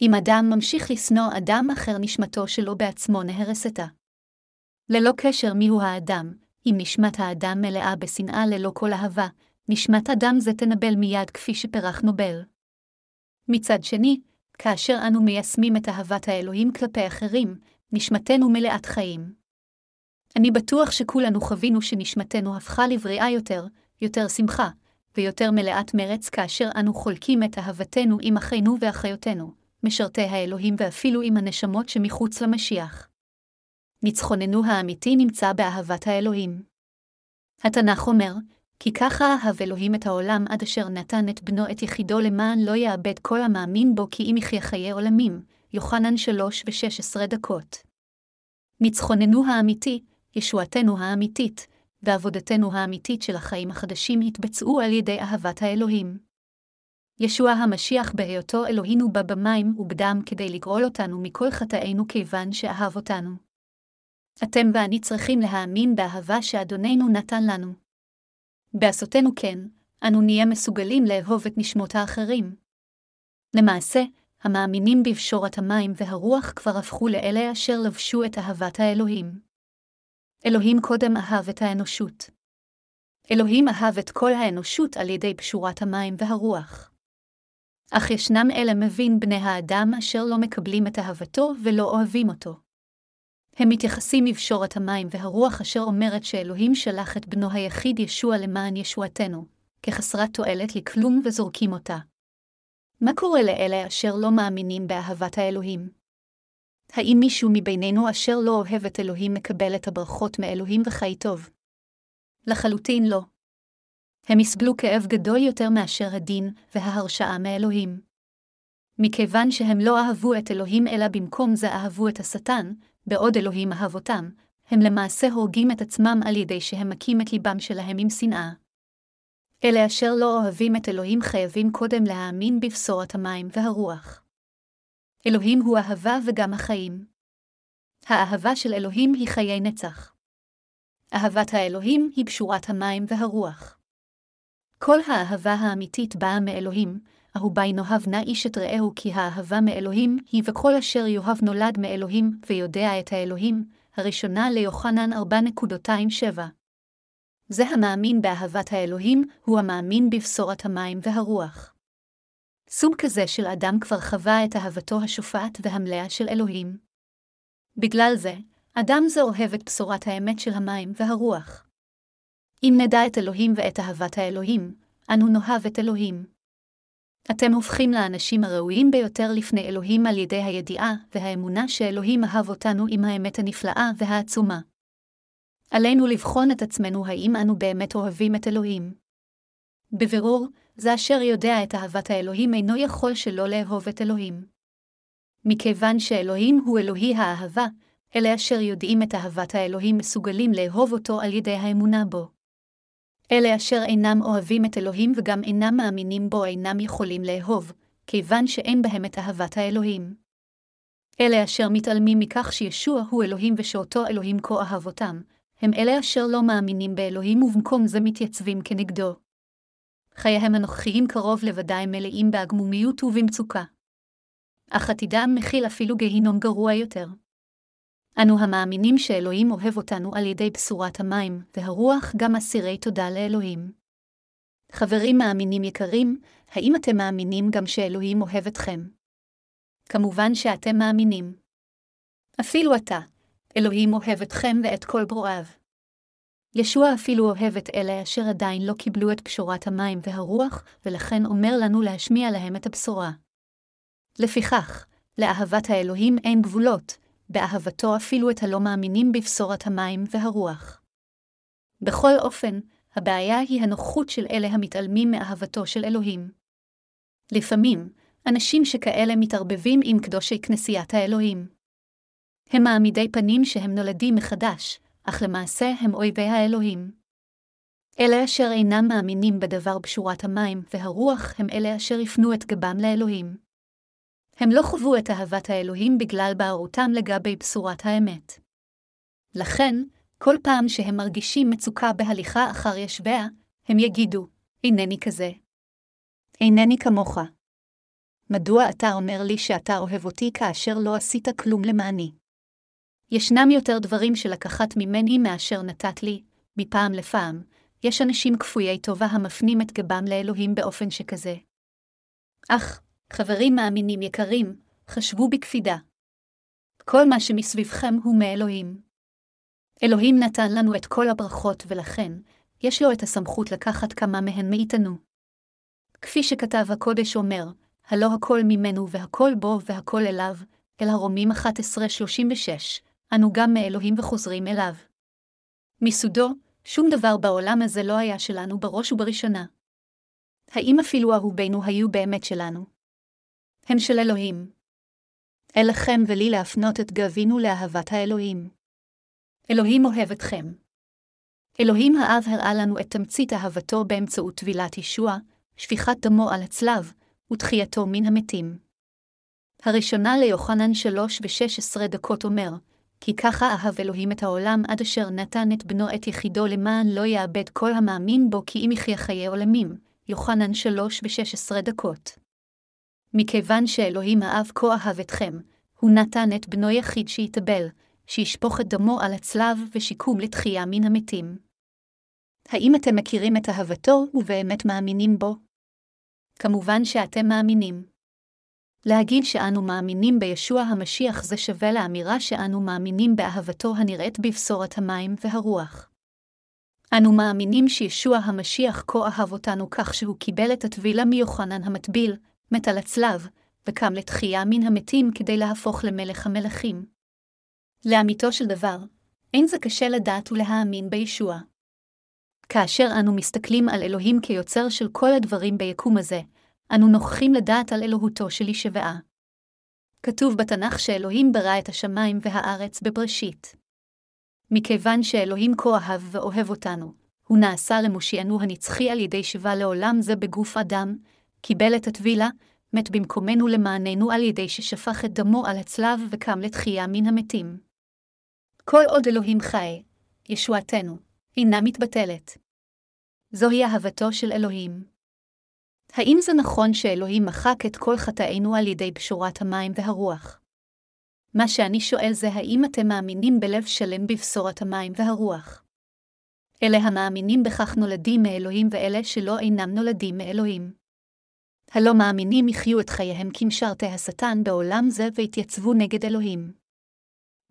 אם 0.02 0.12
אדם 0.14 0.46
ממשיך 0.50 0.92
לשנוא 0.92 1.38
אדם 1.38 1.68
אחר 1.74 1.98
נשמתו 2.00 2.48
שלו 2.48 2.78
בעצמו 2.78 3.24
נהרסתה. 3.24 3.86
ללא 4.90 5.12
קשר 5.18 5.54
מיהו 5.54 5.82
האדם, 5.82 6.34
אם 6.66 6.76
נשמת 6.78 7.20
האדם 7.20 7.62
מלאה 7.62 7.96
בשנאה 7.96 8.46
ללא 8.46 8.72
כל 8.76 8.94
אהבה, 8.94 9.28
נשמת 9.70 10.10
אדם 10.10 10.36
זה 10.40 10.54
תנבל 10.54 10.96
מיד 10.96 11.30
כפי 11.30 11.56
שפרחנו 11.56 12.16
בל. 12.16 12.42
מצד 13.48 13.84
שני, 13.84 14.22
כאשר 14.58 15.00
אנו 15.08 15.22
מיישמים 15.22 15.78
את 15.78 15.90
אהבת 15.90 16.28
האלוהים 16.28 16.74
כלפי 16.74 17.08
אחרים, 17.08 17.56
נשמתנו 17.92 18.50
מלאת 18.50 18.86
חיים. 18.86 19.34
אני 20.36 20.52
בטוח 20.52 20.92
שכולנו 20.92 21.42
חווינו 21.42 21.82
שנשמתנו 21.82 22.58
הפכה 22.58 22.88
לבריאה 22.88 23.30
יותר, 23.30 23.66
יותר 24.02 24.28
שמחה, 24.28 24.70
ויותר 25.18 25.52
מלאת 25.52 25.94
מרץ 25.94 26.30
כאשר 26.30 26.70
אנו 26.80 26.94
חולקים 26.94 27.44
את 27.44 27.58
אהבתנו 27.58 28.18
עם 28.22 28.38
אחינו 28.38 28.78
ואחיותינו, 28.82 29.54
משרתי 29.84 30.22
האלוהים 30.22 30.76
ואפילו 30.78 31.22
עם 31.22 31.38
הנשמות 31.38 31.90
שמחוץ 31.90 32.42
למשיח. 32.42 33.08
ניצחוננו 34.04 34.66
האמיתי 34.66 35.16
נמצא 35.16 35.54
באהבת 35.54 36.08
האלוהים. 36.08 36.64
התנ"ך 37.64 38.08
אומר, 38.08 38.34
כי 38.80 38.94
ככה 38.94 39.26
אהב 39.26 39.62
אלוהים 39.62 39.96
את 39.96 40.06
העולם 40.06 40.46
עד 40.50 40.62
אשר 40.62 40.90
נתן 40.90 41.30
את 41.30 41.44
בנו 41.44 41.72
את 41.72 41.82
יחידו 41.82 42.20
למען 42.20 42.60
לא 42.60 42.76
יאבד 42.76 43.20
כל 43.20 43.42
המאמין 43.42 43.96
בו 43.96 44.08
כי 44.12 44.32
אם 44.32 44.38
יחיה 44.38 44.62
חיי 44.62 44.92
עולמים, 44.92 45.42
יוחנן 45.74 46.18
שלוש 46.18 46.64
ושש 46.68 47.00
עשרה 47.00 47.28
דקות. 47.28 47.78
ניצחוננו 48.82 49.46
האמיתי, 49.46 50.04
ישועתנו 50.36 50.98
האמיתית, 51.00 51.68
ועבודתנו 52.04 52.74
האמיתית 52.74 53.22
של 53.22 53.36
החיים 53.36 53.72
החדשים 53.72 54.22
התבצעו 54.22 54.80
על 54.80 54.94
ידי 54.94 55.20
אהבת 55.20 55.62
האלוהים. 55.62 56.18
ישוע 57.20 57.52
המשיח 57.52 58.12
בהיותו 58.16 58.66
אלוהינו 58.66 59.12
בא 59.12 59.22
במים 59.22 59.80
ובדם 59.80 60.22
כדי 60.26 60.50
לגאול 60.50 60.86
אותנו 60.86 61.22
מכל 61.22 61.52
חטאינו 61.52 62.08
כיוון 62.08 62.52
שאהב 62.52 62.96
אותנו. 62.96 63.32
אתם 64.44 64.72
ואני 64.74 65.00
צריכים 65.00 65.40
להאמין 65.40 65.96
באהבה 65.96 66.42
שאדוננו 66.42 67.10
נתן 67.10 67.44
לנו. 67.44 67.87
בעשותנו 68.80 69.30
כן, 69.36 69.60
אנו 70.08 70.22
נהיה 70.22 70.46
מסוגלים 70.46 71.06
לאהוב 71.06 71.46
את 71.48 71.54
נשמות 71.58 71.96
האחרים. 71.96 72.56
למעשה, 73.56 74.04
המאמינים 74.44 75.04
בפשורת 75.04 75.58
המים 75.58 75.92
והרוח 75.96 76.54
כבר 76.56 76.78
הפכו 76.78 77.08
לאלה 77.08 77.52
אשר 77.52 77.74
לבשו 77.86 78.24
את 78.24 78.38
אהבת 78.38 78.80
האלוהים. 78.80 79.40
אלוהים 80.46 80.78
קודם 80.82 81.18
אהב 81.18 81.50
את 81.50 81.62
האנושות. 81.62 82.30
אלוהים 83.32 83.68
אהב 83.68 83.98
את 83.98 84.10
כל 84.10 84.34
האנושות 84.34 84.98
על 84.98 85.10
ידי 85.10 85.34
פשורת 85.34 85.82
המים 85.82 86.16
והרוח. 86.18 86.92
אך 87.92 88.12
ישנם 88.12 88.48
אלה 88.52 88.74
מבין 88.74 89.20
בני 89.20 89.36
האדם 89.36 89.92
אשר 89.98 90.24
לא 90.24 90.38
מקבלים 90.38 90.88
את 90.88 91.00
אהבתו 91.00 91.54
ולא 91.64 91.84
אוהבים 91.84 92.30
אותו. 92.30 92.67
הם 93.58 93.70
מתייחסים 93.70 94.26
מבשורת 94.26 94.78
המים 94.78 95.08
והרוח 95.12 95.62
אשר 95.62 95.80
אומרת 95.80 96.24
שאלוהים 96.24 96.76
שלח 96.76 97.18
את 97.18 97.28
בנו 97.28 97.52
היחיד 97.52 98.00
ישוע 98.00 98.38
למען 98.38 98.76
ישועתנו, 98.76 99.46
כחסרת 99.84 100.34
תועלת 100.34 100.76
לכלום 100.76 101.22
וזורקים 101.26 101.72
אותה. 101.72 101.98
מה 103.02 103.12
קורה 103.16 103.44
לאלה 103.44 103.88
אשר 103.88 104.16
לא 104.16 104.32
מאמינים 104.32 104.88
באהבת 104.88 105.38
האלוהים? 105.38 105.90
האם 106.94 107.18
מישהו 107.20 107.50
מבינינו 107.54 108.10
אשר 108.10 108.36
לא 108.44 108.52
אוהב 108.52 108.86
את 108.86 109.00
אלוהים 109.00 109.34
מקבל 109.34 109.76
את 109.76 109.88
הברכות 109.88 110.40
מאלוהים 110.40 110.82
וחי 110.86 111.16
טוב? 111.16 111.50
לחלוטין 112.48 113.10
לא. 113.10 113.22
הם 114.28 114.40
יסבלו 114.40 114.78
כאב 114.78 115.06
גדול 115.08 115.38
יותר 115.38 115.70
מאשר 115.70 116.16
הדין 116.16 116.54
וההרשעה 116.76 117.38
מאלוהים. 117.38 118.02
מכיוון 119.00 119.52
שהם 119.52 119.80
לא 119.80 120.00
אהבו 120.00 120.34
את 120.34 120.52
אלוהים 120.52 120.88
אלא 120.88 121.08
במקום 121.08 121.56
זה 121.56 121.72
אהבו 121.72 122.08
את 122.08 122.20
השטן, 122.20 122.74
בעוד 123.08 123.38
אלוהים 123.38 123.74
אהב 123.74 123.96
אותם, 123.96 124.30
הם 124.68 124.80
למעשה 124.80 125.28
הורגים 125.30 125.72
את 125.72 125.82
עצמם 125.82 126.20
על 126.26 126.36
ידי 126.36 126.62
שהם 126.62 126.90
מכים 126.90 127.22
את 127.22 127.34
ליבם 127.34 127.60
שלהם 127.60 127.98
עם 128.00 128.10
שנאה. 128.10 128.52
אלה 129.64 129.86
אשר 129.86 130.12
לא 130.20 130.42
אוהבים 130.42 130.76
את 130.76 130.90
אלוהים 130.90 131.22
חייבים 131.22 131.72
קודם 131.72 132.04
להאמין 132.04 132.60
בבשורת 132.60 133.16
המים 133.16 133.48
והרוח. 133.52 134.24
אלוהים 135.28 135.62
הוא 135.62 135.78
אהבה 135.78 136.18
וגם 136.28 136.54
החיים. 136.54 137.06
האהבה 138.06 138.56
של 138.56 138.74
אלוהים 138.74 139.14
היא 139.14 139.28
חיי 139.28 139.60
נצח. 139.60 140.14
אהבת 141.14 141.54
האלוהים 141.54 142.12
היא 142.16 142.26
פשורת 142.26 142.70
המים 142.70 143.06
והרוח. 143.08 143.80
כל 144.80 145.00
האהבה 145.08 145.54
האמיתית 145.54 146.16
באה 146.16 146.40
מאלוהים, 146.40 147.00
אהובי 147.36 147.74
נאהב 147.74 148.10
נא 148.10 148.22
איש 148.22 148.48
את 148.48 148.58
רעהו 148.58 148.92
כי 148.96 149.14
האהבה 149.14 149.62
מאלוהים 149.62 150.18
היא 150.32 150.44
וכל 150.46 150.76
אשר 150.76 151.08
יאהב 151.08 151.38
נולד 151.42 151.80
מאלוהים 151.80 152.40
ויודע 152.50 153.00
את 153.00 153.14
האלוהים, 153.14 153.66
הראשונה 153.98 154.50
ליוחנן 154.50 155.14
4.27. 155.14 156.40
זה 157.50 157.68
המאמין 157.68 158.22
באהבת 158.22 158.74
האלוהים, 158.74 159.24
הוא 159.46 159.60
המאמין 159.60 160.10
בבשורת 160.10 160.66
המים 160.66 161.00
והרוח. 161.04 161.74
סוג 162.70 162.96
כזה 162.98 163.28
של 163.28 163.46
אדם 163.46 163.80
כבר 163.80 164.00
חווה 164.00 164.46
את 164.46 164.56
אהבתו 164.56 165.02
השופעת 165.04 165.58
והמלאה 165.62 166.10
של 166.10 166.30
אלוהים. 166.30 166.78
בגלל 167.78 168.14
זה, 168.16 168.36
אדם 168.74 169.04
זה 169.08 169.22
אוהב 169.22 169.54
את 169.54 169.64
בשורת 169.66 170.08
האמת 170.08 170.40
של 170.40 170.54
המים 170.54 170.94
והרוח. 170.96 171.68
אם 172.64 172.74
נדע 172.78 173.08
את 173.08 173.18
אלוהים 173.18 173.54
ואת 173.56 173.80
אהבת 173.80 174.18
האלוהים, 174.18 174.76
אנו 175.14 175.28
נאהב 175.28 175.66
את 175.66 175.80
אלוהים. 175.80 176.37
אתם 177.32 177.54
הופכים 177.54 177.92
לאנשים 177.92 178.44
הראויים 178.44 178.92
ביותר 178.92 179.32
לפני 179.36 179.62
אלוהים 179.62 180.06
על 180.06 180.18
ידי 180.18 180.44
הידיעה 180.44 180.94
והאמונה 181.16 181.68
שאלוהים 181.68 182.24
אהב 182.24 182.50
אותנו 182.50 182.86
עם 182.90 183.06
האמת 183.06 183.40
הנפלאה 183.40 183.92
והעצומה. 183.98 184.60
עלינו 185.72 186.08
לבחון 186.08 186.52
את 186.52 186.62
עצמנו 186.62 187.06
האם 187.06 187.36
אנו 187.36 187.56
באמת 187.56 187.96
אוהבים 187.96 188.36
את 188.36 188.48
אלוהים. 188.48 188.94
בבירור, 189.92 190.48
זה 190.78 190.94
אשר 190.94 191.22
יודע 191.22 191.64
את 191.64 191.76
אהבת 191.76 192.10
האלוהים 192.10 192.54
אינו 192.54 192.76
יכול 192.76 193.16
שלא 193.16 193.48
לאהוב 193.48 193.88
את 193.88 194.02
אלוהים. 194.02 194.46
מכיוון 195.46 196.00
שאלוהים 196.00 196.62
הוא 196.66 196.80
אלוהי 196.80 197.16
האהבה, 197.16 197.66
אלה 198.16 198.36
אשר 198.36 198.60
יודעים 198.60 199.04
את 199.04 199.16
אהבת 199.16 199.56
האלוהים 199.56 199.98
מסוגלים 199.98 200.52
לאהוב 200.54 200.94
אותו 200.94 201.22
על 201.22 201.34
ידי 201.34 201.54
האמונה 201.54 202.06
בו. 202.06 202.37
אלה 203.32 203.56
אשר 203.56 203.82
אינם 203.86 204.22
אוהבים 204.22 204.66
את 204.66 204.78
אלוהים 204.78 205.14
וגם 205.16 205.44
אינם 205.44 205.78
מאמינים 205.78 206.30
בו 206.30 206.46
אינם 206.46 206.80
יכולים 206.80 207.24
לאהוב, 207.24 207.72
כיוון 208.08 208.48
שאין 208.48 208.82
בהם 208.82 209.06
את 209.06 209.18
אהבת 209.18 209.58
האלוהים. 209.58 210.16
אלה 211.20 211.44
אשר 211.44 211.70
מתעלמים 211.70 212.20
מכך 212.20 212.54
שישוע 212.54 213.04
הוא 213.10 213.24
אלוהים 213.24 213.56
ושאותו 213.58 214.08
אלוהים 214.08 214.38
כה 214.44 214.56
אהב 214.62 214.86
אותם, 214.86 215.22
הם 215.62 215.74
אלה 215.74 216.00
אשר 216.00 216.28
לא 216.28 216.44
מאמינים 216.44 216.96
באלוהים 216.96 217.44
ובמקום 217.44 217.88
זה 217.88 218.00
מתייצבים 218.00 218.62
כנגדו. 218.62 219.16
חייהם 220.16 220.56
הנוכחיים 220.56 221.08
קרוב 221.08 221.44
לוודאי 221.44 221.86
מלאים 221.86 222.32
בהגמומיות 222.32 223.04
ובמצוקה. 223.04 223.64
אך 224.72 224.90
עתידם 224.90 225.30
מכיל 225.36 225.66
אפילו 225.66 225.96
גיהינום 225.96 226.40
גרוע 226.40 226.74
יותר. 226.74 227.08
אנו 228.22 228.40
המאמינים 228.40 228.98
שאלוהים 228.98 229.52
אוהב 229.52 229.78
אותנו 229.78 230.16
על 230.16 230.26
ידי 230.26 230.50
בשורת 230.50 231.00
המים, 231.00 231.42
והרוח 231.58 232.14
גם 232.18 232.36
אסירי 232.36 232.78
תודה 232.78 233.10
לאלוהים. 233.10 233.72
חברים 234.72 235.18
מאמינים 235.18 235.64
יקרים, 235.64 236.22
האם 236.50 236.76
אתם 236.76 236.98
מאמינים 236.98 237.50
גם 237.52 237.68
שאלוהים 237.68 238.22
אוהב 238.22 238.48
אתכם? 238.48 238.80
כמובן 239.90 240.36
שאתם 240.36 240.78
מאמינים. 240.78 241.36
אפילו 242.40 242.76
אתה, 242.76 243.00
אלוהים 243.58 243.94
אוהב 243.94 244.22
אתכם 244.22 244.58
ואת 244.64 244.86
כל 244.86 245.06
ברואיו. 245.06 245.46
ישוע 246.56 246.94
אפילו 246.94 247.26
אוהב 247.26 247.58
את 247.58 247.70
אלה 247.76 248.04
אשר 248.04 248.22
עדיין 248.30 248.62
לא 248.66 248.74
קיבלו 248.74 249.12
את 249.12 249.22
פשורת 249.22 249.68
המים 249.68 250.00
והרוח, 250.04 250.64
ולכן 250.86 251.26
אומר 251.26 251.52
לנו 251.62 251.82
להשמיע 251.82 252.32
להם 252.32 252.56
את 252.56 252.66
הבשורה. 252.66 253.12
לפיכך, 254.20 254.86
לאהבת 255.18 255.70
האלוהים 255.70 256.18
אין 256.24 256.42
גבולות, 256.42 256.98
באהבתו 257.30 257.96
אפילו 257.96 258.30
את 258.30 258.44
הלא 258.44 258.60
מאמינים 258.60 259.12
בבשורת 259.12 259.68
המים 259.68 260.04
והרוח. 260.12 260.82
בכל 261.82 262.20
אופן, 262.20 262.60
הבעיה 262.96 263.40
היא 263.40 263.62
הנוחות 263.62 264.10
של 264.10 264.26
אלה 264.32 264.48
המתעלמים 264.48 265.12
מאהבתו 265.12 265.66
של 265.66 265.86
אלוהים. 265.86 266.32
לפעמים, 267.32 267.90
אנשים 268.28 268.66
שכאלה 268.66 269.16
מתערבבים 269.16 269.80
עם 269.84 270.00
קדושי 270.00 270.42
כנסיית 270.42 270.94
האלוהים. 270.94 271.48
הם 272.50 272.64
מעמידי 272.64 273.12
פנים 273.12 273.46
שהם 273.46 273.76
נולדים 273.76 274.16
מחדש, 274.16 274.80
אך 275.04 275.22
למעשה 275.22 275.72
הם 275.82 275.94
אויבי 275.94 276.22
האלוהים. 276.22 276.92
אלה 278.00 278.24
אשר 278.24 278.50
אינם 278.52 278.88
מאמינים 278.88 279.40
בדבר 279.40 279.80
בשורת 279.80 280.24
המים 280.24 280.64
והרוח 280.74 281.34
הם 281.40 281.48
אלה 281.52 281.76
אשר 281.76 282.00
יפנו 282.00 282.34
את 282.34 282.46
גבם 282.46 282.78
לאלוהים. 282.82 283.47
הם 284.40 284.50
לא 284.52 284.62
חוו 284.62 284.96
את 284.98 285.10
אהבת 285.10 285.50
האלוהים 285.50 285.98
בגלל 285.98 286.34
בערותם 286.38 286.92
לגבי 286.94 287.36
בשורת 287.36 287.86
האמת. 287.86 288.40
לכן, 289.36 289.76
כל 290.18 290.36
פעם 290.44 290.70
שהם 290.70 290.96
מרגישים 290.96 291.50
מצוקה 291.50 291.94
בהליכה 291.94 292.52
אחר 292.52 292.78
ישביה, 292.78 293.26
הם 293.68 293.80
יגידו, 293.80 294.28
אינני 294.64 295.00
כזה. 295.00 295.32
אינני 296.42 296.78
כמוך. 296.78 297.18
מדוע 298.30 298.70
אתה 298.70 298.94
אומר 298.94 299.24
לי 299.24 299.38
שאתה 299.38 299.78
אוהב 299.78 300.06
אותי 300.06 300.32
כאשר 300.34 300.74
לא 300.78 300.96
עשית 300.96 301.28
כלום 301.40 301.62
למעני? 301.66 302.12
ישנם 303.12 303.52
יותר 303.52 303.80
דברים 303.80 304.16
שלקחת 304.16 304.74
ממני 304.78 305.18
מאשר 305.18 305.62
נתת 305.62 306.04
לי, 306.04 306.24
מפעם 306.58 306.94
לפעם, 306.94 307.44
יש 307.84 308.02
אנשים 308.02 308.38
כפויי 308.38 308.80
טובה 308.80 309.06
המפנים 309.06 309.62
את 309.62 309.72
גבם 309.72 310.06
לאלוהים 310.10 310.56
באופן 310.56 310.90
שכזה. 310.90 311.36
אך, 312.50 312.82
חברים 313.14 313.56
מאמינים 313.56 314.02
יקרים, 314.02 314.56
חשבו 314.88 315.30
בקפידה. 315.30 315.78
כל 316.86 317.10
מה 317.10 317.20
שמסביבכם 317.20 317.96
הוא 318.04 318.20
מאלוהים. 318.20 318.82
אלוהים 319.84 320.20
נתן 320.20 320.52
לנו 320.52 320.76
את 320.76 320.86
כל 320.86 321.10
הברכות 321.10 321.64
ולכן, 321.68 322.12
יש 322.62 322.82
לו 322.82 322.92
את 322.92 323.04
הסמכות 323.04 323.52
לקחת 323.52 323.94
כמה 323.94 324.22
מהן 324.22 324.50
מאיתנו. 324.50 324.98
כפי 326.02 326.24
שכתב 326.24 326.66
הקודש 326.70 327.16
אומר, 327.16 327.46
הלא 327.88 328.10
הכל 328.16 328.40
ממנו 328.44 328.90
והכל 328.90 329.32
בו 329.40 329.60
והכל 329.66 330.02
אליו, 330.08 330.36
אל 330.82 330.90
הרומים 330.90 331.32
11:36, 331.32 331.36
אנו 333.16 333.34
גם 333.34 333.54
מאלוהים 333.54 333.96
וחוזרים 333.98 334.48
אליו. 334.48 334.74
מסודו, 335.82 336.30
שום 336.64 336.90
דבר 336.92 337.18
בעולם 337.18 337.62
הזה 337.62 337.84
לא 337.84 337.98
היה 337.98 338.20
שלנו 338.20 338.60
בראש 338.60 338.92
ובראשונה. 338.92 339.46
האם 340.52 340.80
אפילו 340.80 341.14
אהובינו 341.14 341.64
היו 341.64 341.92
באמת 341.92 342.24
שלנו? 342.24 342.77
הם 343.70 343.80
של 343.80 344.00
אלוהים. 344.00 344.52
אליכם 345.58 346.04
ולי 346.08 346.30
להפנות 346.30 346.80
את 346.80 346.92
גבינו 346.92 347.40
לאהבת 347.40 347.92
האלוהים. 347.92 348.50
אלוהים 349.52 349.86
אוהב 349.86 350.12
אתכם. 350.12 350.54
אלוהים 351.60 351.96
האב 351.96 352.24
הראה 352.28 352.54
לנו 352.54 352.80
את 352.80 352.90
תמצית 352.90 353.34
אהבתו 353.34 353.86
באמצעות 353.86 354.36
טבילת 354.36 354.78
ישוע, 354.78 355.18
שפיכת 355.58 355.98
דמו 356.02 356.30
על 356.30 356.44
הצלב, 356.44 356.94
ותחייתו 357.34 357.86
מן 357.88 358.06
המתים. 358.06 358.58
הראשונה 359.64 360.18
ליוחנן 360.18 360.74
שלוש 360.74 361.20
ושש 361.24 361.60
עשרה 361.60 361.88
דקות 361.88 362.26
אומר, 362.26 362.50
כי 363.02 363.16
ככה 363.16 363.46
אהב 363.46 363.80
אלוהים 363.80 364.12
את 364.12 364.24
העולם 364.24 364.64
עד 364.68 364.82
אשר 364.82 365.10
נתן 365.10 365.52
את 365.52 365.66
בנו 365.66 365.96
את 365.96 366.08
יחידו 366.08 366.46
למען 366.46 366.88
לא 366.88 367.06
יאבד 367.06 367.50
כל 367.50 367.74
המאמין 367.74 368.30
בו 368.30 368.44
כי 368.46 368.66
אם 368.66 368.72
יחיה 368.72 368.98
חיי 368.98 369.28
עולמים. 369.28 369.78
יוחנן 370.10 370.54
שלוש 370.54 371.02
ושש 371.04 371.34
עשרה 371.34 371.62
דקות. 371.62 372.27
מכיוון 373.14 373.68
שאלוהים 373.68 374.24
האב 374.24 374.52
כה 374.56 374.68
אהב 374.74 375.00
אתכם, 375.00 375.40
הוא 375.80 375.92
נתן 375.92 376.30
את 376.36 376.48
בנו 376.48 376.70
יחיד 376.70 377.08
שיתאבל, 377.08 377.68
שישפוך 378.08 378.62
את 378.62 378.68
דמו 378.68 379.00
על 379.02 379.14
הצלב 379.14 379.58
ושיקום 379.76 380.20
לתחייה 380.20 380.66
מן 380.66 380.84
המתים. 380.84 381.38
האם 382.50 382.76
אתם 382.76 382.96
מכירים 382.96 383.38
את 383.38 383.50
אהבתו 383.50 384.06
ובאמת 384.14 384.66
מאמינים 384.66 385.20
בו? 385.20 385.36
כמובן 386.40 386.86
שאתם 386.86 387.28
מאמינים. 387.28 387.86
להגיד 388.86 389.24
שאנו 389.24 389.62
מאמינים 389.62 390.20
בישוע 390.20 390.62
המשיח 390.62 391.24
זה 391.24 391.38
שווה 391.38 391.72
לאמירה 391.72 392.20
שאנו 392.20 392.62
מאמינים 392.62 393.16
באהבתו 393.16 393.76
הנראית 393.76 394.20
בבשורת 394.20 394.78
המים 394.78 395.16
והרוח. 395.24 395.90
אנו 396.98 397.14
מאמינים 397.14 397.70
שישוע 397.70 398.18
המשיח 398.18 398.84
כה 398.88 399.00
אהב 399.00 399.32
אותנו 399.32 399.70
כך 399.70 399.94
שהוא 399.94 400.18
קיבל 400.18 400.54
את 400.54 400.64
הטבילה 400.66 401.06
מיוחנן 401.06 401.64
המטביל, 401.64 402.16
מת 402.52 402.68
על 402.68 402.78
הצלב, 402.78 403.28
וקם 403.70 403.94
לתחייה 403.94 404.46
מן 404.46 404.64
המתים 404.64 405.12
כדי 405.16 405.38
להפוך 405.38 405.84
למלך 405.84 406.26
המלכים. 406.26 406.86
לאמיתו 407.86 408.32
של 408.32 408.46
דבר, 408.46 408.78
אין 409.34 409.48
זה 409.48 409.60
קשה 409.60 409.90
לדעת 409.90 410.32
ולהאמין 410.32 410.90
בישוע. 410.90 411.40
כאשר 412.50 412.88
אנו 413.00 413.14
מסתכלים 413.14 413.70
על 413.70 413.84
אלוהים 413.84 414.20
כיוצר 414.22 414.70
של 414.70 414.90
כל 414.92 415.14
הדברים 415.14 415.58
ביקום 415.58 415.98
הזה, 415.98 416.22
אנו 416.76 416.88
נוכחים 416.88 417.34
לדעת 417.34 417.72
על 417.72 417.84
אלוהותו 417.84 418.30
של 418.30 418.50
ישבעה. 418.50 419.00
כתוב 420.04 420.38
בתנ"ך 420.38 420.80
שאלוהים 420.80 421.32
ברא 421.32 421.60
את 421.60 421.70
השמיים 421.70 422.20
והארץ 422.22 422.82
בבראשית. 422.82 423.56
מכיוון 424.52 425.04
שאלוהים 425.04 425.54
כה 425.58 425.70
אהב 425.78 426.02
ואוהב 426.12 426.50
אותנו, 426.50 426.94
הוא 427.28 427.38
נעשה 427.38 427.82
למושיענו 427.82 428.42
הנצחי 428.42 428.90
על 428.90 429.00
ידי 429.00 429.24
שיבה 429.24 429.56
לעולם 429.56 429.98
זה 430.00 430.16
בגוף 430.16 430.58
אדם, 430.58 430.98
קיבל 431.42 431.76
את 431.76 431.88
הטבילה, 431.88 432.30
מת 432.74 432.90
במקומנו 432.90 433.48
למעננו 433.48 434.12
על 434.12 434.24
ידי 434.24 434.50
ששפך 434.50 435.06
את 435.06 435.14
דמו 435.14 435.46
על 435.46 435.58
הצלב 435.58 436.00
וקם 436.12 436.40
לתחייה 436.40 436.88
מן 436.88 437.06
המתים. 437.06 437.58
כל 438.66 438.84
עוד 438.90 439.08
אלוהים 439.08 439.40
חי, 439.40 439.84
ישועתנו, 440.30 440.98
אינה 441.38 441.62
מתבטלת. 441.62 442.38
זוהי 443.32 443.64
אהבתו 443.64 444.14
של 444.14 444.32
אלוהים. 444.32 444.84
האם 445.94 446.18
זה 446.22 446.34
נכון 446.34 446.74
שאלוהים 446.74 447.26
מחק 447.26 447.66
את 447.66 447.78
כל 447.78 447.98
חטאינו 447.98 448.56
על 448.56 448.68
ידי 448.68 448.92
בשורת 448.92 449.42
המים 449.42 449.72
והרוח? 449.76 450.42
מה 451.34 451.48
שאני 451.48 451.80
שואל 451.80 452.14
זה 452.14 452.28
האם 452.30 452.66
אתם 452.66 452.88
מאמינים 452.88 453.40
בלב 453.40 453.66
שלם 453.66 454.08
בבשורת 454.08 454.62
המים 454.62 454.94
והרוח. 454.96 455.64
אלה 456.64 456.78
המאמינים 456.78 457.44
בכך 457.44 457.78
נולדים 457.78 458.24
מאלוהים 458.24 458.68
ואלה 458.72 459.04
שלא 459.04 459.40
אינם 459.40 459.74
נולדים 459.74 460.18
מאלוהים. 460.18 460.77
הלא 461.72 461.94
מאמינים 461.94 462.48
יחיו 462.48 462.80
את 462.80 462.90
חייהם 462.90 463.30
כמשרתי 463.34 463.86
השטן 463.86 464.44
בעולם 464.44 464.90
זה 464.90 465.08
והתייצבו 465.16 465.74
נגד 465.74 466.06
אלוהים. 466.06 466.52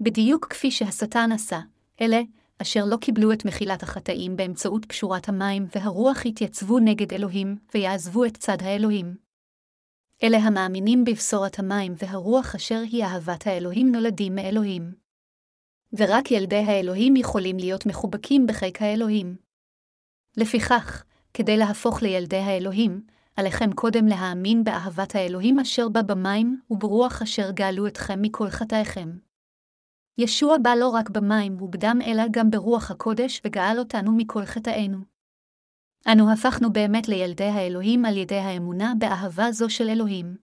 בדיוק 0.00 0.46
כפי 0.50 0.70
שהשטן 0.70 1.32
עשה, 1.32 1.60
אלה, 2.00 2.20
אשר 2.62 2.84
לא 2.84 2.96
קיבלו 2.96 3.32
את 3.32 3.44
מחילת 3.44 3.82
החטאים 3.82 4.36
באמצעות 4.36 4.84
פשורת 4.84 5.28
המים 5.28 5.66
והרוח 5.74 6.26
התייצבו 6.26 6.78
נגד 6.78 7.12
אלוהים, 7.12 7.56
ויעזבו 7.74 8.24
את 8.24 8.36
צד 8.36 8.56
האלוהים. 8.60 9.16
אלה 10.22 10.38
המאמינים 10.38 11.04
בבשורת 11.04 11.58
המים 11.58 11.94
והרוח 11.96 12.54
אשר 12.54 12.82
היא 12.92 13.04
אהבת 13.04 13.46
האלוהים 13.46 13.92
נולדים 13.92 14.34
מאלוהים. 14.34 14.94
ורק 15.92 16.30
ילדי 16.30 16.56
האלוהים 16.66 17.16
יכולים 17.16 17.56
להיות 17.56 17.86
מחובקים 17.86 18.46
בחיק 18.46 18.82
האלוהים. 18.82 19.36
לפיכך, 20.36 21.04
כדי 21.34 21.56
להפוך 21.56 22.02
לילדי 22.02 22.36
האלוהים, 22.36 23.06
עליכם 23.36 23.72
קודם 23.72 24.06
להאמין 24.06 24.64
באהבת 24.64 25.14
האלוהים 25.14 25.58
אשר 25.58 25.88
בא 25.88 26.02
במים, 26.02 26.60
וברוח 26.70 27.22
אשר 27.22 27.50
גאלו 27.50 27.86
אתכם 27.86 28.22
מכל 28.22 28.50
חטאיכם. 28.50 29.18
ישוע 30.18 30.56
בא 30.62 30.74
לא 30.74 30.88
רק 30.88 31.10
במים 31.10 31.62
ובדם, 31.62 31.98
אלא 32.06 32.22
גם 32.30 32.50
ברוח 32.50 32.90
הקודש, 32.90 33.40
וגאל 33.44 33.78
אותנו 33.78 34.12
מכל 34.16 34.44
חטאינו. 34.44 34.98
אנו 36.12 36.32
הפכנו 36.32 36.72
באמת 36.72 37.08
לילדי 37.08 37.44
האלוהים 37.44 38.04
על 38.04 38.16
ידי 38.16 38.38
האמונה 38.38 38.92
באהבה 38.98 39.52
זו 39.52 39.70
של 39.70 39.88
אלוהים. 39.88 40.36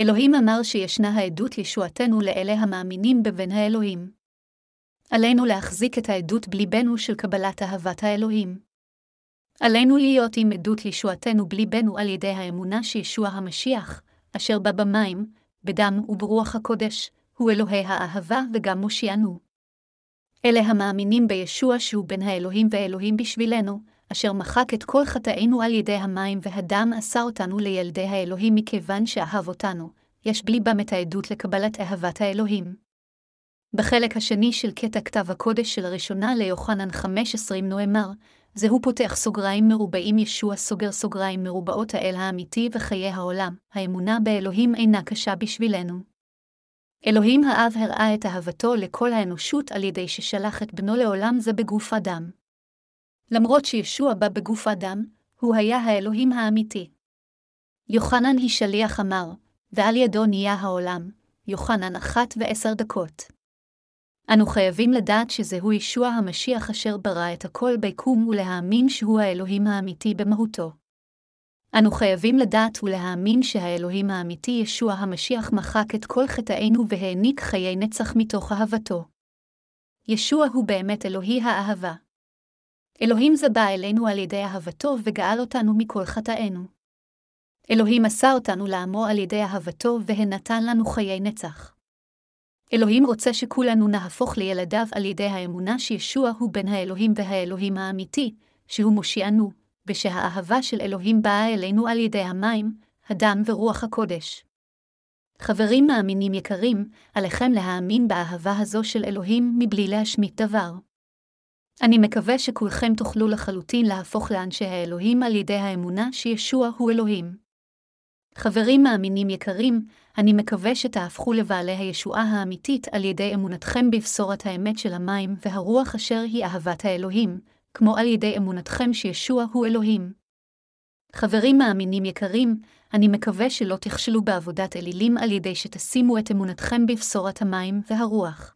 אלוהים 0.00 0.34
אמר 0.34 0.62
שישנה 0.62 1.08
העדות 1.08 1.58
ישועתנו 1.58 2.20
לאלה 2.20 2.52
המאמינים 2.52 3.22
בבן 3.22 3.50
האלוהים. 3.50 4.12
עלינו 5.10 5.44
להחזיק 5.44 5.98
את 5.98 6.08
העדות 6.08 6.48
בליבנו 6.48 6.98
של 6.98 7.14
קבלת 7.14 7.62
אהבת 7.62 8.02
האלוהים. 8.02 8.71
עלינו 9.60 9.96
להיות 9.96 10.36
עם 10.36 10.52
עדות 10.52 10.84
לישועתנו 10.84 11.46
בליבנו 11.46 11.98
על 11.98 12.08
ידי 12.08 12.28
האמונה 12.28 12.82
שישוע 12.82 13.28
המשיח, 13.28 14.02
אשר 14.36 14.58
בא 14.58 14.72
במים, 14.72 15.26
בדם 15.64 16.00
וברוח 16.08 16.54
הקודש, 16.54 17.10
הוא 17.36 17.50
אלוהי 17.50 17.84
האהבה 17.84 18.42
וגם 18.54 18.80
מושיענו. 18.80 19.38
אלה 20.44 20.60
המאמינים 20.60 21.28
בישוע 21.28 21.78
שהוא 21.78 22.04
בן 22.04 22.22
האלוהים 22.22 22.68
ואלוהים 22.70 23.16
בשבילנו, 23.16 23.80
אשר 24.12 24.32
מחק 24.32 24.74
את 24.74 24.84
כל 24.84 25.04
חטאינו 25.04 25.62
על 25.62 25.74
ידי 25.74 25.94
המים 25.94 26.38
והדם 26.42 26.90
עשה 26.96 27.22
אותנו 27.22 27.58
לילדי 27.58 28.04
האלוהים 28.04 28.54
מכיוון 28.54 29.06
שאהב 29.06 29.48
אותנו, 29.48 29.90
יש 30.24 30.44
בליבם 30.44 30.80
את 30.80 30.92
העדות 30.92 31.30
לקבלת 31.30 31.80
אהבת 31.80 32.20
האלוהים. 32.20 32.74
בחלק 33.74 34.16
השני 34.16 34.52
של 34.52 34.70
קטע 34.70 35.00
כתב 35.00 35.30
הקודש 35.30 35.74
של 35.74 35.84
הראשונה 35.84 36.34
ליוחנן 36.34 36.90
5.20 36.90 37.06
נאמר, 37.62 38.10
זהו 38.54 38.82
פותח 38.82 39.14
סוגריים 39.16 39.68
מרובעים 39.68 40.18
ישוע 40.18 40.56
סוגר 40.56 40.92
סוגריים 40.92 41.42
מרובעות 41.42 41.94
האל 41.94 42.14
האמיתי 42.14 42.68
וחיי 42.72 43.08
העולם, 43.08 43.56
האמונה 43.72 44.18
באלוהים 44.20 44.74
אינה 44.74 45.02
קשה 45.02 45.34
בשבילנו. 45.36 46.00
אלוהים 47.06 47.44
האב 47.44 47.72
הראה 47.76 48.14
את 48.14 48.26
אהבתו 48.26 48.74
לכל 48.74 49.12
האנושות 49.12 49.72
על 49.72 49.84
ידי 49.84 50.08
ששלח 50.08 50.62
את 50.62 50.74
בנו 50.74 50.96
לעולם 50.96 51.36
זה 51.40 51.52
בגוף 51.52 51.92
אדם. 51.92 52.30
למרות 53.30 53.64
שישוע 53.64 54.14
בא 54.14 54.28
בגוף 54.28 54.68
אדם, 54.68 55.04
הוא 55.40 55.54
היה 55.54 55.78
האלוהים 55.78 56.32
האמיתי. 56.32 56.90
יוחנן 57.88 58.38
היא 58.38 58.48
שליח 58.48 59.00
אמר, 59.00 59.32
ועל 59.72 59.96
ידו 59.96 60.26
נהיה 60.26 60.54
העולם, 60.54 61.10
יוחנן 61.48 61.96
אחת 61.96 62.34
ועשר 62.36 62.74
דקות. 62.74 63.22
אנו 64.30 64.46
חייבים 64.46 64.90
לדעת 64.90 65.30
שזהו 65.30 65.72
ישוע 65.72 66.08
המשיח 66.08 66.70
אשר 66.70 66.96
ברא 66.96 67.32
את 67.32 67.44
הכל 67.44 67.76
ביקום 67.76 68.28
ולהאמין 68.28 68.88
שהוא 68.88 69.20
האלוהים 69.20 69.66
האמיתי 69.66 70.14
במהותו. 70.14 70.72
אנו 71.78 71.90
חייבים 71.90 72.36
לדעת 72.36 72.82
ולהאמין 72.82 73.42
שהאלוהים 73.42 74.10
האמיתי 74.10 74.50
ישוע 74.50 74.92
המשיח 74.92 75.52
מחק 75.52 75.94
את 75.94 76.04
כל 76.04 76.26
חטאינו 76.26 76.88
והעניק 76.88 77.40
חיי 77.40 77.76
נצח 77.76 78.16
מתוך 78.16 78.52
אהבתו. 78.52 79.04
ישוע 80.08 80.46
הוא 80.52 80.66
באמת 80.66 81.06
אלוהי 81.06 81.40
האהבה. 81.40 81.94
אלוהים 83.02 83.36
זה 83.36 83.48
בא 83.48 83.68
אלינו 83.68 84.06
על 84.06 84.18
ידי 84.18 84.42
אהבתו 84.44 84.96
וגאל 85.04 85.40
אותנו 85.40 85.74
מכל 85.76 86.04
חטאינו. 86.04 86.64
אלוהים 87.70 88.04
עשה 88.04 88.32
אותנו 88.32 88.66
לעמו 88.66 89.04
על 89.06 89.18
ידי 89.18 89.42
אהבתו 89.42 89.98
והנתן 90.06 90.64
לנו 90.66 90.84
חיי 90.84 91.20
נצח. 91.20 91.74
אלוהים 92.74 93.06
רוצה 93.06 93.32
שכולנו 93.32 93.88
נהפוך 93.88 94.38
לילדיו 94.38 94.86
על 94.92 95.04
ידי 95.04 95.26
האמונה 95.26 95.78
שישוע 95.78 96.32
הוא 96.38 96.52
בן 96.52 96.68
האלוהים 96.68 97.12
והאלוהים 97.16 97.78
האמיתי, 97.78 98.34
שהוא 98.66 98.92
מושיענו, 98.92 99.50
ושהאהבה 99.86 100.62
של 100.62 100.80
אלוהים 100.80 101.22
באה 101.22 101.54
אלינו 101.54 101.86
על 101.88 101.98
ידי 101.98 102.20
המים, 102.20 102.72
הדם 103.08 103.42
ורוח 103.46 103.84
הקודש. 103.84 104.44
חברים 105.38 105.86
מאמינים 105.86 106.34
יקרים, 106.34 106.88
עליכם 107.14 107.52
להאמין 107.52 108.08
באהבה 108.08 108.58
הזו 108.58 108.84
של 108.84 109.04
אלוהים 109.04 109.56
מבלי 109.58 109.88
להשמיט 109.88 110.40
דבר. 110.40 110.72
אני 111.82 111.98
מקווה 111.98 112.38
שכולכם 112.38 112.94
תוכלו 112.94 113.28
לחלוטין 113.28 113.86
להפוך 113.86 114.30
לאנשי 114.30 114.64
האלוהים 114.64 115.22
על 115.22 115.36
ידי 115.36 115.54
האמונה 115.54 116.08
שישוע 116.12 116.70
הוא 116.78 116.90
אלוהים. 116.90 117.42
חברים 118.34 118.82
מאמינים 118.82 119.30
יקרים, 119.30 119.86
אני 120.18 120.32
מקווה 120.32 120.74
שתהפכו 120.74 121.32
לבעלי 121.32 121.72
הישועה 121.72 122.22
האמיתית 122.22 122.88
על 122.92 123.04
ידי 123.04 123.34
אמונתכם 123.34 123.90
בבשורת 123.90 124.46
האמת 124.46 124.78
של 124.78 124.92
המים 124.92 125.36
והרוח 125.46 125.94
אשר 125.94 126.20
היא 126.20 126.44
אהבת 126.44 126.84
האלוהים, 126.84 127.40
כמו 127.74 127.96
על 127.96 128.06
ידי 128.06 128.36
אמונתכם 128.36 128.92
שישוע 128.92 129.44
הוא 129.52 129.66
אלוהים. 129.66 130.12
חברים 131.14 131.58
מאמינים 131.58 132.04
יקרים, 132.04 132.60
אני 132.94 133.08
מקווה 133.08 133.50
שלא 133.50 133.76
תכשלו 133.76 134.22
בעבודת 134.22 134.76
אלילים 134.76 135.18
על 135.18 135.32
ידי 135.32 135.54
שתשימו 135.54 136.18
את 136.18 136.30
אמונתכם 136.30 136.86
בבשורת 136.86 137.42
המים 137.42 137.80
והרוח. 137.90 138.54